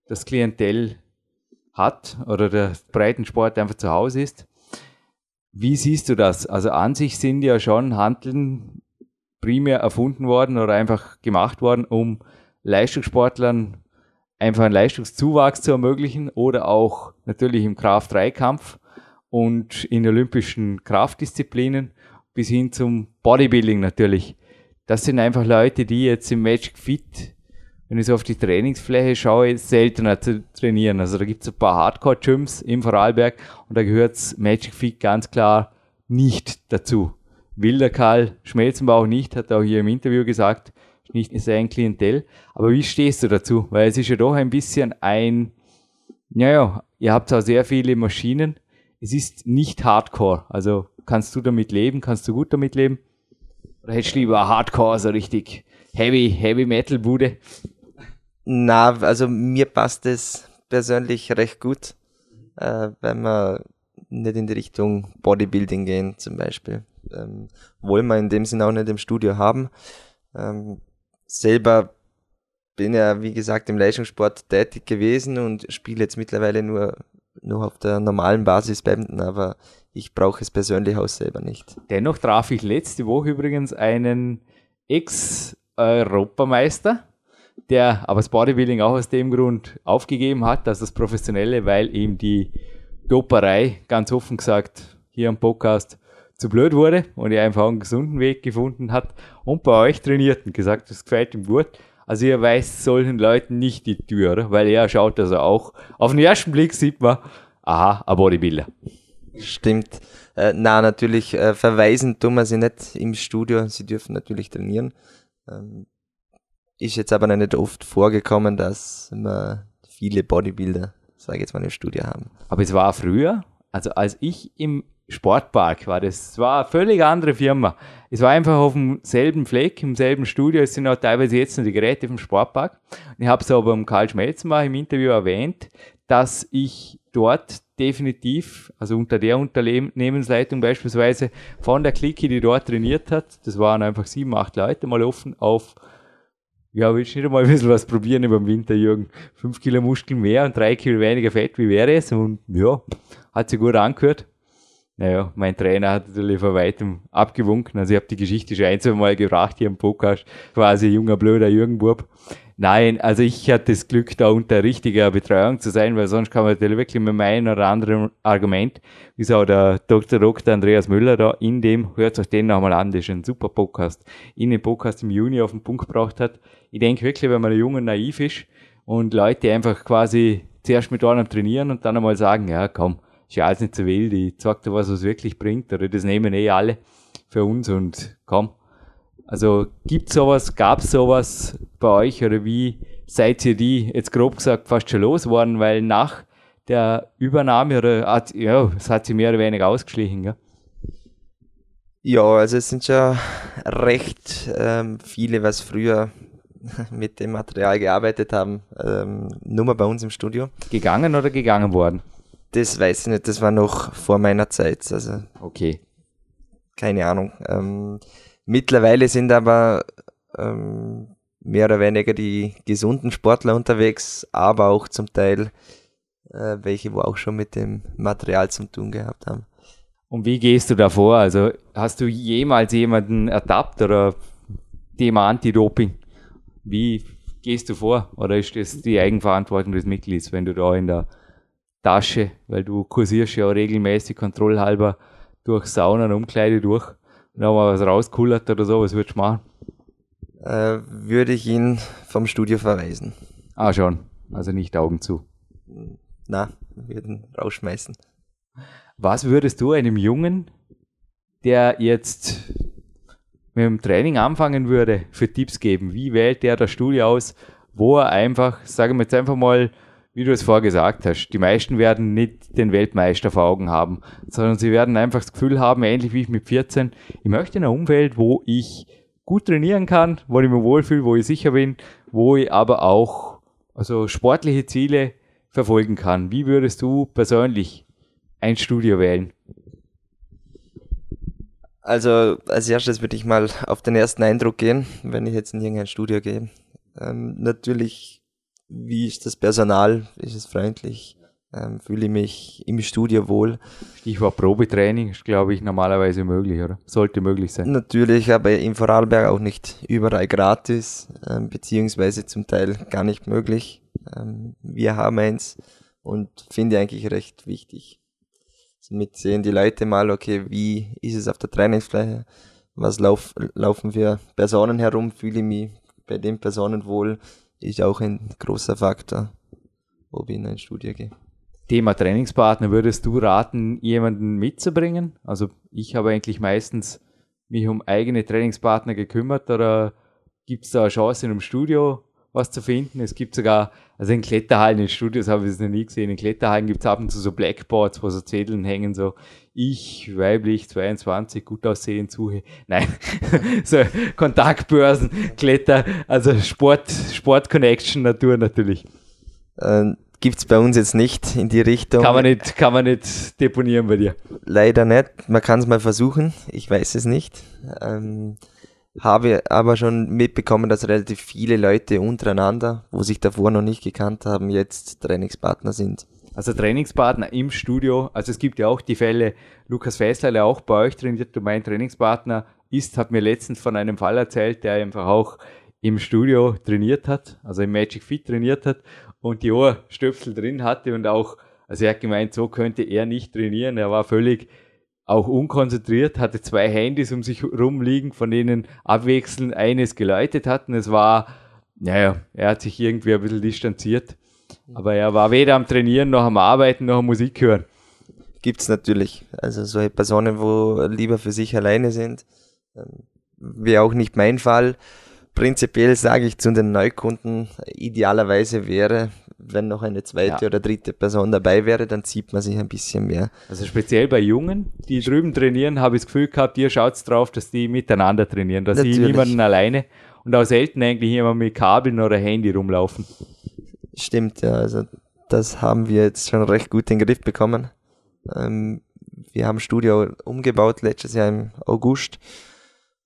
[0.07, 0.97] das Klientel
[1.73, 4.47] hat oder der Breitensport einfach zu Hause ist.
[5.51, 6.45] Wie siehst du das?
[6.45, 8.83] Also an sich sind ja schon Handeln
[9.41, 12.19] primär erfunden worden oder einfach gemacht worden, um
[12.61, 13.82] Leistungssportlern
[14.39, 18.79] einfach einen Leistungszuwachs zu ermöglichen oder auch natürlich im Kraft-3-Kampf
[19.29, 21.91] und in olympischen Kraftdisziplinen
[22.33, 24.35] bis hin zum Bodybuilding natürlich.
[24.85, 27.35] Das sind einfach Leute, die jetzt im Magic Fit,
[27.87, 30.99] wenn ich so auf die Trainingsfläche schaue, seltener zu trainieren.
[30.99, 33.35] Also da gibt es ein paar Hardcore-Gyms im Vorarlberg
[33.69, 35.71] und da gehört Magic Fit ganz klar
[36.07, 37.13] nicht dazu.
[37.55, 40.73] Wilder Karl Schmelzenbauch nicht, hat auch hier im Interview gesagt,
[41.11, 42.25] nicht sein Klientel.
[42.53, 43.67] Aber wie stehst du dazu?
[43.69, 45.51] Weil es ist ja doch ein bisschen ein,
[46.29, 48.59] naja, ihr habt auch sehr viele Maschinen,
[49.01, 50.45] es ist nicht Hardcore.
[50.49, 52.99] Also kannst du damit leben, kannst du gut damit leben?
[53.83, 57.37] Oder hättest du lieber Hardcore, so richtig Heavy, Heavy Metal Bude?
[58.45, 61.95] Na, also mir passt es persönlich recht gut,
[62.55, 63.63] äh, wenn wir
[64.09, 66.83] nicht in die Richtung Bodybuilding gehen zum Beispiel.
[67.11, 67.47] Ähm,
[67.81, 69.69] wollen wir in dem Sinne auch nicht im Studio haben.
[70.35, 70.81] Ähm,
[71.33, 71.93] selber
[72.75, 76.97] bin ja, wie gesagt, im Leistungssport tätig gewesen und spiele jetzt mittlerweile nur
[77.41, 79.55] nur auf der normalen Basis Badminton, aber
[79.91, 81.75] ich brauche es persönlich auch selber nicht.
[81.89, 84.41] Dennoch traf ich letzte Woche übrigens einen
[84.87, 87.03] Ex-Europameister,
[87.69, 92.17] der aber das Bodybuilding auch aus dem Grund aufgegeben hat, dass das Professionelle, weil ihm
[92.17, 92.51] die
[93.07, 95.97] Doperei, ganz offen gesagt, hier am Podcast
[96.43, 100.45] zu blöd wurde und er einfach einen gesunden Weg gefunden hat und bei euch trainiert
[100.45, 101.67] und gesagt, das gefällt ihm gut.
[102.05, 105.73] Also ihr weist solchen Leuten nicht die Tür, weil er schaut also auch.
[105.97, 107.19] Auf den ersten Blick sieht man,
[107.61, 108.67] aha, ein Bodybuilder.
[109.37, 110.01] Stimmt.
[110.35, 113.65] Äh, na, natürlich äh, verweisen tun wir sie nicht im Studio.
[113.69, 114.93] Sie dürfen natürlich trainieren.
[115.49, 115.87] Ähm,
[116.77, 121.69] ist jetzt aber nicht oft vorgekommen, dass wir viele Bodybuilder, sage ich jetzt mal, im
[121.69, 122.31] Studio haben.
[122.49, 126.37] Aber es war früher, also als ich im Sportpark war das.
[126.37, 127.75] war eine völlig andere Firma.
[128.09, 130.61] Es war einfach auf demselben Fleck, im selben Studio.
[130.61, 132.79] Es sind auch teilweise jetzt noch die Geräte vom Sportpark.
[133.17, 135.69] Ich habe es aber beim Karl Schmelzenbach im Interview erwähnt,
[136.07, 143.11] dass ich dort definitiv, also unter der Unternehmensleitung beispielsweise von der Clique, die dort trainiert
[143.11, 145.75] hat, das waren einfach sieben, acht Leute mal offen auf
[146.75, 149.09] ja, willst du nicht einmal ein bisschen was probieren über den Winter, Jürgen?
[149.35, 152.11] Fünf Kilo Muskeln mehr und drei Kilo weniger Fett, wie wäre es?
[152.11, 152.81] Und ja,
[153.31, 154.25] hat sich gut angehört.
[155.03, 157.77] Naja, mein Trainer hat natürlich vor weitem abgewunken.
[157.77, 160.23] Also ich habe die Geschichte schon ein, zwei Mal gebracht hier im Podcast.
[160.53, 162.07] Quasi junger, blöder Jürgenbub.
[162.55, 166.43] Nein, also ich hatte das Glück, da unter richtiger Betreuung zu sein, weil sonst kann
[166.43, 168.79] man natürlich wirklich mit meinem oder anderen Argument,
[169.17, 170.19] wie es auch der Dr.
[170.19, 170.53] Dr.
[170.53, 174.05] Andreas Müller da in dem, hört euch den nochmal an, das ist ein super Podcast,
[174.35, 176.39] in dem Podcast im Juni auf den Punkt gebracht hat.
[176.71, 178.45] Ich denke wirklich, wenn man jung und naiv ist
[178.85, 182.99] und Leute einfach quasi zuerst mit einem trainieren und dann einmal sagen, ja komm,
[183.33, 186.03] ist ja alles nicht so wild, ich zeig dir was, was wirklich bringt, oder das
[186.03, 186.77] nehmen eh alle
[187.29, 188.51] für uns und komm.
[189.25, 194.67] Also gibt's sowas, gab's sowas bei euch oder wie seid ihr die jetzt grob gesagt
[194.67, 196.25] fast schon losgeworden, weil nach
[196.67, 200.35] der Übernahme oder hat, ja, es hat sich mehr oder weniger ausgeschlichen, ja?
[202.03, 203.17] Ja, also es sind schon
[203.65, 206.11] recht ähm, viele, was früher
[206.91, 210.49] mit dem Material gearbeitet haben, ähm, nur mal bei uns im Studio.
[210.69, 212.03] Gegangen oder gegangen worden?
[212.53, 214.91] Das weiß ich nicht, das war noch vor meiner Zeit.
[214.91, 215.81] Also okay.
[216.75, 217.33] Keine Ahnung.
[217.47, 217.99] Ähm,
[218.45, 219.85] mittlerweile sind aber
[220.37, 225.51] ähm, mehr oder weniger die gesunden Sportler unterwegs, aber auch zum Teil
[226.29, 229.45] äh, welche, wo auch schon mit dem Material zu tun gehabt haben.
[230.09, 231.17] Und wie gehst du da vor?
[231.17, 234.13] Also hast du jemals jemanden ertappt oder
[234.97, 235.95] Thema Anti-Doping?
[236.63, 237.03] Wie
[237.41, 238.11] gehst du vor?
[238.15, 241.07] Oder ist das die Eigenverantwortung des Mitglieds, wenn du da in der
[241.83, 244.97] Tasche, weil du kursierst ja regelmäßig kontrollhalber
[245.43, 246.87] durch Sauna und Umkleide durch.
[246.87, 249.41] Und wenn mal was rauskullert oder so, was würdest du machen?
[250.41, 253.13] Äh, würde ich ihn vom Studio verweisen.
[253.55, 253.99] Ah, schon.
[254.31, 255.25] Also nicht Augen zu.
[256.27, 257.95] Na, würde ihn rausschmeißen.
[258.97, 260.49] Was würdest du einem Jungen,
[261.43, 262.53] der jetzt
[263.53, 265.93] mit dem Training anfangen würde, für Tipps geben?
[265.93, 267.35] Wie wählt der das Studio aus,
[267.73, 269.71] wo er einfach, sagen wir jetzt einfach mal,
[270.13, 274.01] wie du es vorher gesagt hast, die meisten werden nicht den Weltmeister vor Augen haben,
[274.27, 276.91] sondern sie werden einfach das Gefühl haben, ähnlich wie ich mit 14,
[277.23, 278.87] ich möchte in einer Umwelt, wo ich
[279.25, 281.77] gut trainieren kann, wo ich mich wohlfühle, wo ich sicher bin,
[282.11, 283.39] wo ich aber auch
[283.73, 285.13] also sportliche Ziele
[285.49, 286.31] verfolgen kann.
[286.31, 287.85] Wie würdest du persönlich
[288.39, 289.33] ein Studio wählen?
[291.81, 295.61] Also als erstes würde ich mal auf den ersten Eindruck gehen, wenn ich jetzt in
[295.61, 296.49] irgendein Studio gehe.
[296.99, 298.22] Ähm, natürlich,
[298.73, 300.07] wie ist das Personal?
[300.17, 301.17] Ist es freundlich?
[301.55, 303.59] Ähm, fühle ich mich im Studio wohl?
[303.97, 306.79] Stichwort Probetraining ist, glaube ich, normalerweise möglich, oder?
[306.87, 307.71] Sollte möglich sein.
[307.71, 313.83] Natürlich, aber in Vorarlberg auch nicht überall gratis, ähm, beziehungsweise zum Teil gar nicht möglich.
[314.15, 315.57] Ähm, wir haben eins
[316.01, 317.99] und finde eigentlich recht wichtig.
[318.79, 322.25] Somit sehen die Leute mal, okay, wie ist es auf der Trainingsfläche?
[322.75, 325.11] Was lauf, laufen für Personen herum?
[325.11, 325.69] Fühle ich mich
[326.07, 327.19] bei den Personen wohl?
[327.63, 329.31] Ist auch ein großer Faktor,
[330.11, 331.11] ob ich in ein Studio gehe.
[331.69, 335.17] Thema Trainingspartner, würdest du raten, jemanden mitzubringen?
[335.23, 336.99] Also ich habe eigentlich meistens
[337.47, 339.93] mich um eigene Trainingspartner gekümmert oder
[340.45, 342.99] gibt es da eine Chance in einem Studio was zu finden?
[342.99, 346.17] Es gibt sogar, also in Kletterhallen, in Studios habe ich es noch nie gesehen, in
[346.17, 349.13] Kletterhallen gibt es ab und zu so Blackboards, wo so Zetteln hängen, so
[349.53, 352.43] ich, weiblich, 22, gut aussehen, suche.
[352.67, 352.87] Nein,
[353.63, 353.83] so
[354.15, 358.83] Kontaktbörsen, Kletter, also Sport, Sport Connection Natur natürlich.
[359.61, 362.01] Ähm, gibt es bei uns jetzt nicht in die Richtung.
[362.01, 364.15] Kann man nicht, kann man nicht deponieren bei dir.
[364.45, 365.29] Leider nicht.
[365.29, 366.33] Man kann es mal versuchen.
[366.47, 367.43] Ich weiß es nicht.
[367.81, 368.37] Ähm,
[368.99, 374.25] habe aber schon mitbekommen, dass relativ viele Leute untereinander, wo sich davor noch nicht gekannt
[374.25, 376.05] haben, jetzt Trainingspartner sind.
[376.35, 378.09] Also Trainingspartner im Studio.
[378.13, 379.33] Also es gibt ja auch die Fälle,
[379.67, 383.75] Lukas Fessler, der auch bei euch trainiert, und mein Trainingspartner ist, hat mir letztens von
[383.75, 385.37] einem Fall erzählt, der einfach auch
[385.81, 388.77] im Studio trainiert hat, also im Magic Fit trainiert hat
[389.21, 393.33] und die Ohrstöpsel drin hatte und auch, also er hat gemeint, so könnte er nicht
[393.33, 393.77] trainieren.
[393.77, 394.47] Er war völlig
[395.05, 400.73] auch unkonzentriert, hatte zwei Handys um sich rumliegen, von denen abwechselnd eines geläutet hatten.
[400.73, 401.27] Es war,
[401.75, 404.15] naja, er hat sich irgendwie ein bisschen distanziert.
[404.73, 407.65] Aber er war weder am Trainieren noch am Arbeiten noch am Musik hören.
[408.41, 409.25] Gibt's natürlich.
[409.37, 412.25] Also solche Personen, wo lieber für sich alleine sind.
[412.75, 413.03] Ähm,
[413.37, 414.75] wäre auch nicht mein Fall
[415.35, 419.09] prinzipiell sage ich zu den Neukunden, idealerweise wäre,
[419.45, 420.47] wenn noch eine zweite ja.
[420.47, 423.29] oder dritte Person dabei wäre, dann zieht man sich ein bisschen mehr.
[423.49, 427.31] Also speziell bei Jungen, die drüben trainieren, habe ich das Gefühl gehabt, ihr schaut drauf,
[427.31, 429.85] dass die miteinander trainieren, dass sie niemanden alleine
[430.23, 433.05] und auch selten eigentlich jemand mit Kabeln oder Handy rumlaufen.
[433.95, 434.83] Stimmt, ja, also
[435.29, 437.69] das haben wir jetzt schon recht gut in den Griff bekommen.
[438.35, 438.81] Ähm,
[439.31, 442.19] wir haben Studio umgebaut letztes Jahr im August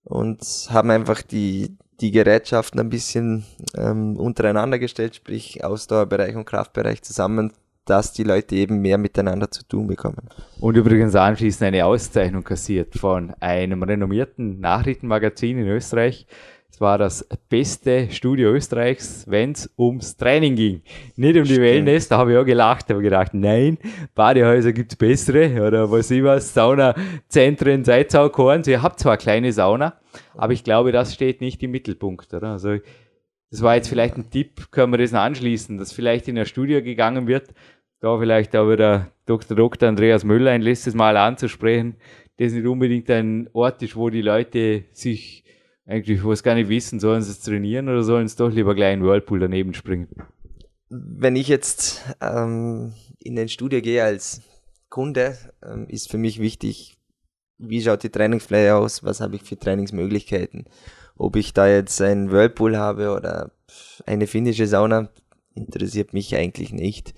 [0.03, 7.01] und haben einfach die, die Gerätschaften ein bisschen ähm, untereinander gestellt, sprich Ausdauerbereich und Kraftbereich
[7.01, 7.53] zusammen,
[7.85, 10.29] dass die Leute eben mehr miteinander zu tun bekommen.
[10.59, 16.27] Und übrigens anschließend eine Auszeichnung kassiert von einem renommierten Nachrichtenmagazin in Österreich.
[16.77, 20.83] Es war das beste Studio Österreichs, wenn es ums Training ging.
[21.15, 21.61] Nicht um die Stimmt.
[21.61, 23.79] Wellness, da habe ich auch gelacht, habe gedacht, nein,
[24.13, 28.67] Badehäuser gibt es bessere oder was ich was, Saunazentren, Seitzaukorns.
[28.67, 29.99] Ihr habt zwar kleine Sauna,
[30.35, 32.49] aber ich glaube, das steht nicht im Mittelpunkt, oder?
[32.49, 32.77] Also,
[33.49, 36.45] das war jetzt vielleicht ein Tipp, können wir das noch anschließen, dass vielleicht in eine
[36.45, 37.55] Studie gegangen wird,
[38.01, 39.57] da vielleicht auch wieder Dr.
[39.57, 39.89] Dr.
[39.89, 41.95] Andreas Müller ein letztes Mal anzusprechen,
[42.37, 45.43] das nicht unbedingt ein Ort ist, wo die Leute sich
[45.87, 48.75] eigentlich, wo es gar nicht wissen, sollen sie es trainieren oder sollen sie doch lieber
[48.75, 50.09] gleich in Whirlpool daneben springen?
[50.89, 54.41] Wenn ich jetzt ähm, in ein Studio gehe als
[54.89, 56.97] Kunde, ähm, ist für mich wichtig,
[57.57, 60.65] wie schaut die Trainingsfläche aus, was habe ich für Trainingsmöglichkeiten.
[61.15, 63.51] Ob ich da jetzt ein Whirlpool habe oder
[64.05, 65.09] eine finnische Sauna,
[65.55, 67.15] interessiert mich eigentlich nicht.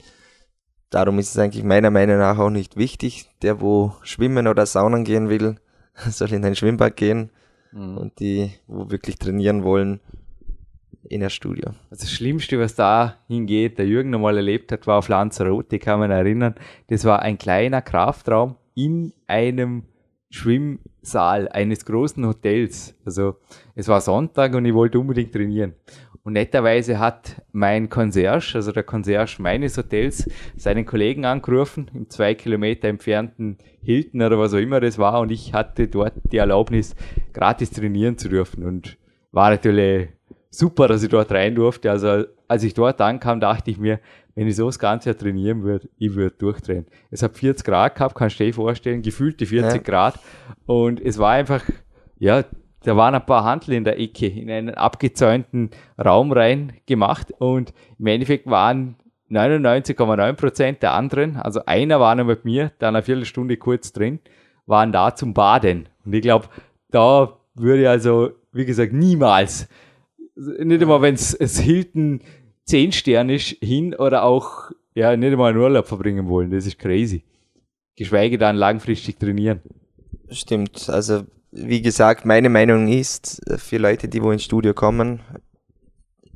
[0.89, 3.29] Darum ist es eigentlich meiner Meinung nach auch nicht wichtig.
[3.41, 5.55] Der, wo schwimmen oder saunen gehen will,
[6.09, 7.31] soll in ein Schwimmbad gehen
[7.71, 7.97] mhm.
[7.97, 9.99] und die, wo wirklich trainieren wollen,
[11.03, 11.69] in ein Studio.
[11.89, 15.99] Also das Schlimmste, was da hingeht, der Jürgen nochmal erlebt hat, war auf Lanzarote, kann
[15.99, 16.55] man erinnern.
[16.87, 19.83] Das war ein kleiner Kraftraum in einem
[20.29, 22.95] Schwimmsaal eines großen Hotels.
[23.05, 23.37] Also
[23.75, 25.73] es war Sonntag und ich wollte unbedingt trainieren.
[26.29, 32.35] Und netterweise hat mein Concierge, also der Concierge meines Hotels, seinen Kollegen angerufen, im zwei
[32.35, 35.21] Kilometer entfernten Hilton oder was auch immer das war.
[35.21, 36.95] Und ich hatte dort die Erlaubnis,
[37.33, 38.63] gratis trainieren zu dürfen.
[38.63, 38.95] Und
[39.31, 40.09] war natürlich
[40.51, 41.89] super, dass ich dort rein durfte.
[41.89, 43.99] Also als ich dort ankam, dachte ich mir,
[44.35, 46.85] wenn ich so das ganze Jahr trainieren würde, ich würde durchdrehen.
[47.09, 49.77] Es hat 40 Grad gehabt, kannst du dir vorstellen, gefühlte 40 ja.
[49.79, 50.19] Grad.
[50.67, 51.63] Und es war einfach,
[52.19, 52.43] ja,
[52.83, 55.71] da waren ein paar Handel in der Ecke, in einen abgezäunten
[56.03, 58.95] Raum rein gemacht und im Endeffekt waren
[59.29, 64.19] 99,9% der anderen, also einer war noch mit mir, dann eine Viertelstunde kurz drin,
[64.65, 65.89] waren da zum Baden.
[66.05, 66.47] Und ich glaube,
[66.89, 69.67] da würde ich also, wie gesagt, niemals,
[70.35, 72.21] nicht einmal wenn es Hilton
[72.65, 76.51] 10 Stern ist, hin oder auch, ja, nicht einmal einen Urlaub verbringen wollen.
[76.51, 77.23] Das ist crazy.
[77.95, 79.61] Geschweige dann langfristig trainieren.
[80.29, 80.89] Stimmt.
[80.89, 85.21] Also, wie gesagt, meine Meinung ist, für Leute, die wo ins Studio kommen,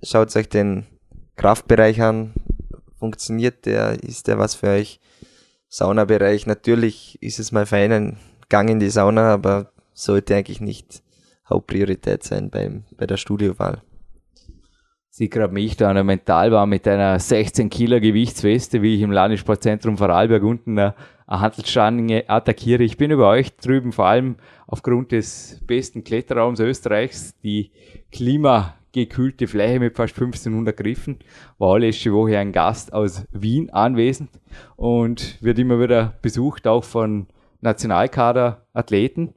[0.01, 0.85] schaut euch den
[1.35, 2.33] Kraftbereich an.
[2.97, 4.01] Funktioniert der?
[4.03, 4.99] Ist der was für euch?
[5.69, 6.45] Saunabereich.
[6.45, 8.17] Natürlich ist es mal fein, ein
[8.49, 11.03] Gang in die Sauna, aber sollte eigentlich nicht
[11.49, 13.81] Hauptpriorität sein beim, bei der Studiowahl.
[15.15, 19.11] Sie gerade mich da einer mental war mit einer 16 Kilo Gewichtsweste, wie ich im
[19.11, 20.95] Landessportzentrum Vorarlberg unten eine,
[21.27, 22.81] eine Handelsstange attackiere.
[22.81, 27.69] Ich bin über euch drüben vor allem aufgrund des besten Kletterraums Österreichs, die
[28.11, 31.19] klimagekühlte Fläche mit fast 1500 Griffen,
[31.59, 34.31] war letzte Woche ein Gast aus Wien anwesend
[34.77, 37.27] und wird immer wieder besucht, auch von
[37.61, 39.35] Nationalkader-Athleten.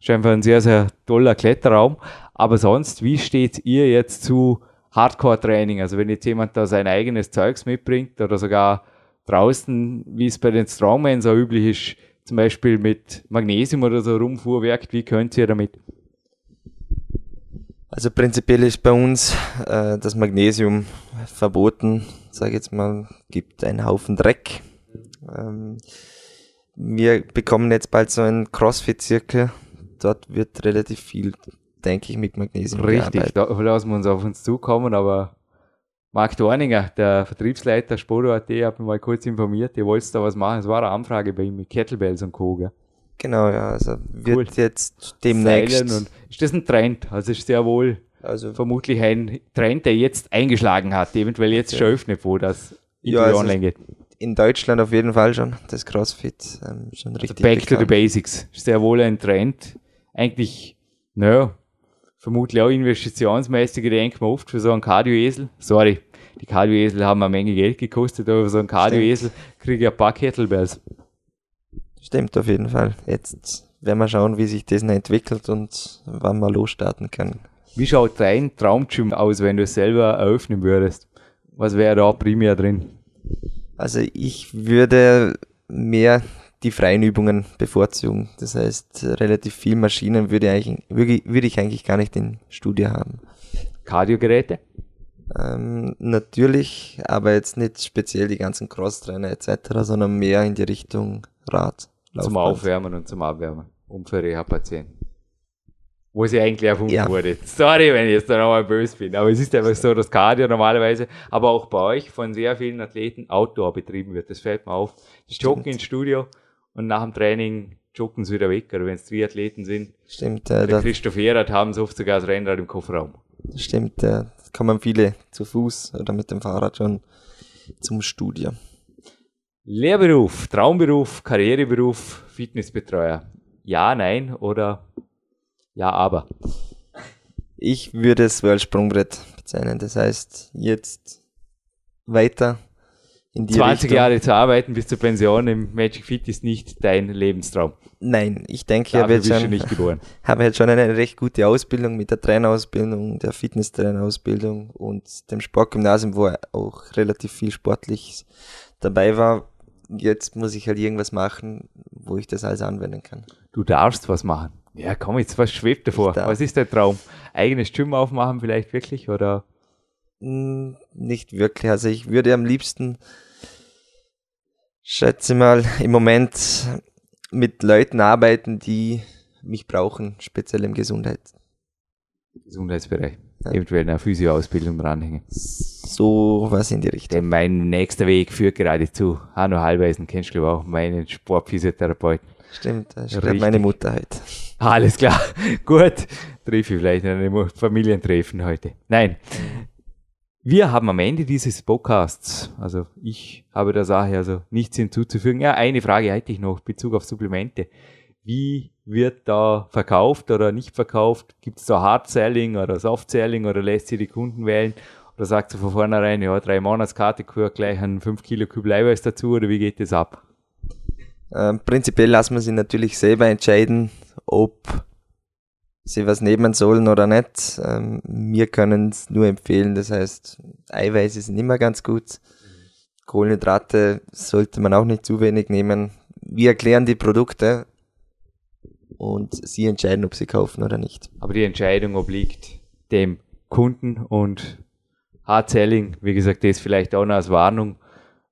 [0.00, 1.96] Scheinbar ein sehr, sehr toller Kletterraum.
[2.34, 4.60] Aber sonst, wie steht ihr jetzt zu
[4.94, 5.80] Hardcore-Training?
[5.80, 8.84] Also wenn jetzt jemand da sein eigenes Zeugs mitbringt oder sogar
[9.26, 14.16] draußen, wie es bei den Strongmen so üblich ist, zum Beispiel mit Magnesium oder so
[14.16, 15.78] rumfuhrwerkt, wie könnt ihr damit?
[17.88, 20.84] Also prinzipiell ist bei uns äh, das Magnesium
[21.26, 22.04] verboten.
[22.30, 24.62] Sage jetzt mal, gibt einen Haufen Dreck.
[25.36, 25.78] Ähm,
[26.74, 29.52] wir bekommen jetzt bald so einen Crossfit-Zirkel.
[30.00, 31.34] Dort wird relativ viel,
[31.84, 35.36] denke ich, mit Magnesium Richtig, da lassen wir uns auf uns zukommen, aber
[36.12, 40.60] Marc Dorninger, der Vertriebsleiter Sporo.at, hat mich mal kurz informiert, ihr wollt da was machen.
[40.60, 42.56] Es war eine Anfrage bei ihm mit Kettlebells und Co.
[42.56, 42.72] Gell?
[43.18, 44.46] Genau, ja, also wird cool.
[44.56, 45.82] jetzt demnächst.
[45.82, 47.10] Und ist das ein Trend?
[47.12, 51.78] Also ist sehr wohl also vermutlich ein Trend, der jetzt eingeschlagen hat, eventuell jetzt ja.
[51.78, 53.76] schon öffnet, wo das in ja, also online geht
[54.18, 57.30] in Deutschland auf jeden Fall schon, das CrossFit ähm, schon richtig.
[57.30, 57.68] Also back bekannt.
[57.68, 58.48] to the Basics.
[58.52, 59.78] Ist sehr wohl ein Trend.
[60.14, 60.76] Eigentlich,
[61.14, 61.54] naja,
[62.24, 65.50] vermutlich auch investitionsmäßig denkt man oft für so einen Cardio-Esel.
[65.58, 66.00] Sorry,
[66.40, 69.96] die Cardio-Esel haben eine Menge Geld gekostet, aber für so einen Cardio-Esel kriege ich ein
[69.96, 70.80] paar Kettlebells.
[72.00, 72.94] Stimmt auf jeden Fall.
[73.06, 77.40] Jetzt werden wir schauen, wie sich das entwickelt und wann wir losstarten können.
[77.76, 81.06] Wie schaut dein Traumgym aus, wenn du es selber eröffnen würdest?
[81.52, 82.86] Was wäre da primär drin?
[83.76, 85.34] Also ich würde
[85.68, 86.22] mehr
[86.64, 88.30] die freien Übungen bevorzugen.
[88.38, 93.20] Das heißt, relativ viel Maschinen würde, eigentlich, würde ich eigentlich gar nicht in Studie haben.
[93.84, 94.58] Kardiogeräte?
[95.38, 101.26] Ähm, natürlich, aber jetzt nicht speziell die ganzen Crosstrainer etc., sondern mehr in die Richtung
[101.50, 101.88] Rad.
[102.12, 102.24] Laufband.
[102.24, 105.04] Zum Aufwärmen und zum Abwärmen, um für Reha-Patienten
[106.14, 107.08] wo sie eigentlich erfunden ja.
[107.08, 107.36] wurde.
[107.44, 110.46] Sorry, wenn ich jetzt da nochmal böse bin, aber es ist einfach so, dass Cardio
[110.46, 114.30] normalerweise, aber auch bei euch von sehr vielen Athleten Outdoor betrieben wird.
[114.30, 114.94] Das fällt mir auf.
[115.28, 116.28] Die joggen ins Studio
[116.74, 119.94] und nach dem Training joggen sie wieder weg, oder wenn es Triathleten sind.
[120.06, 120.50] Stimmt.
[120.50, 123.14] Äh, der Christoph Erath haben sie oft sogar das Rennrad im Kofferraum.
[123.56, 127.00] Stimmt, äh, kommen viele zu Fuß oder mit dem Fahrrad schon
[127.80, 128.52] zum Studio.
[129.64, 133.24] Lehrberuf, Traumberuf, Karriereberuf, Fitnessbetreuer.
[133.64, 134.84] Ja, nein oder
[135.74, 136.28] ja, aber.
[137.56, 139.78] Ich würde es World Sprungbrett bezeichnen.
[139.78, 141.22] Das heißt, jetzt
[142.06, 142.58] weiter
[143.34, 143.96] in die 20 Richtung.
[143.96, 147.72] Jahre zu arbeiten bis zur Pension im Magic Fit ist nicht dein Lebenstraum.
[147.98, 152.12] Nein, ich denke, ich habe jetzt, schon, habe jetzt schon eine recht gute Ausbildung mit
[152.12, 158.24] der Trainerausbildung, der Fitnesstrainerausbildung und dem Sportgymnasium, wo auch relativ viel sportlich
[158.78, 159.48] dabei war.
[159.88, 163.26] Jetzt muss ich halt irgendwas machen, wo ich das alles anwenden kann.
[163.52, 164.52] Du darfst was machen.
[164.74, 166.14] Ja, komm, jetzt, was schwebt davor?
[166.14, 166.98] Was ist der Traum?
[167.32, 169.44] Eigenes Gym aufmachen vielleicht wirklich oder?
[170.24, 171.70] Nicht wirklich.
[171.70, 172.96] Also ich würde am liebsten,
[174.82, 176.66] schätze mal, im Moment
[177.30, 179.02] mit Leuten arbeiten, die
[179.42, 181.20] mich brauchen, speziell im Gesundheit.
[182.42, 183.18] Gesundheitsbereich.
[183.44, 183.50] Ja.
[183.50, 185.24] Eventuell eine Physioausbildung dranhängen.
[185.28, 187.18] So was in die Richtung.
[187.18, 192.26] Denn mein nächster Weg führt gerade zu Hanno Halbeisen, kennst du auch, meinen Sportphysiotherapeuten.
[192.50, 194.18] Stimmt, das ist meine Mutter heute.
[194.58, 195.20] Alles klar,
[195.66, 196.06] gut.
[196.46, 198.72] Treffe ich vielleicht ein Familientreffen heute.
[198.88, 199.16] Nein.
[200.46, 205.40] Wir haben am Ende dieses Podcasts, also ich habe der Sache also nichts hinzuzufügen.
[205.40, 207.66] Ja, eine Frage hätte ich noch, Bezug auf Supplemente.
[208.24, 211.34] Wie wird da verkauft oder nicht verkauft?
[211.40, 214.74] Gibt es da Hard Selling oder Soft Selling oder lässt sie die Kunden wählen?
[215.16, 219.30] Oder sagt sie von vornherein, ja, drei Monatskarte gleich ein 5 Kilo Kübel Eiweiß dazu
[219.30, 220.24] oder wie geht das ab?
[221.34, 223.90] Ähm, prinzipiell lassen wir sie natürlich selber entscheiden,
[224.26, 224.58] ob
[225.84, 227.60] sie was nehmen sollen oder nicht.
[227.62, 232.20] Ähm, wir können es nur empfehlen, das heißt, Eiweiß ist immer ganz gut.
[233.06, 235.90] Kohlenhydrate sollte man auch nicht zu wenig nehmen.
[236.22, 237.66] Wir erklären die Produkte
[238.96, 241.10] und Sie entscheiden, ob Sie kaufen oder nicht.
[241.20, 242.60] Aber die Entscheidung obliegt
[242.90, 243.18] dem
[243.48, 244.58] Kunden und
[245.24, 247.76] Hard Selling, wie gesagt, das vielleicht auch noch als Warnung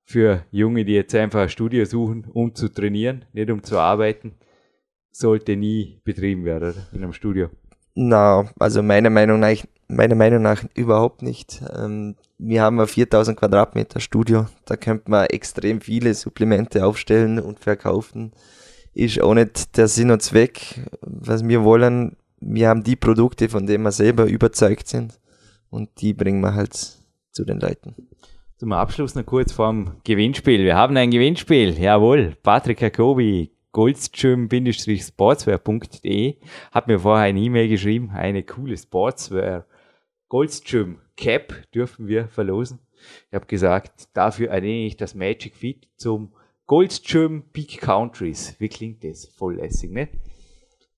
[0.04, 4.34] für Junge, die jetzt einfach ein Studio suchen, um zu trainieren, nicht um zu arbeiten,
[5.12, 7.48] sollte nie betrieben werden in einem Studio.
[7.94, 9.56] Na, also meiner Meinung nach,
[9.86, 11.62] meiner Meinung nach überhaupt nicht.
[11.76, 17.60] Ähm, wir haben ein 4000 Quadratmeter Studio, da könnte man extrem viele Supplemente aufstellen und
[17.60, 18.32] verkaufen.
[18.94, 22.16] Ist auch nicht der Sinn und Zweck, was wir wollen.
[22.40, 25.20] Wir haben die Produkte, von denen wir selber überzeugt sind
[25.70, 26.74] und die bringen wir halt
[27.30, 27.94] zu den Leuten.
[28.58, 30.62] Zum Abschluss noch kurz vorm Gewinnspiel.
[30.62, 31.76] Wir haben ein Gewinnspiel.
[31.80, 32.36] Jawohl.
[32.42, 36.36] Patrick Jacobi, goldstream-sportswear.de
[36.70, 38.10] hat mir vorher eine E-Mail geschrieben.
[38.10, 39.64] Eine coole Sportswear.
[40.28, 42.80] Goldstream Cap dürfen wir verlosen.
[43.28, 46.32] Ich habe gesagt, dafür ernenne ich das Magic Fit zum
[46.66, 48.56] Goldstream Peak Countries.
[48.58, 49.26] Wie klingt das?
[49.26, 50.08] Voll lässig, ne?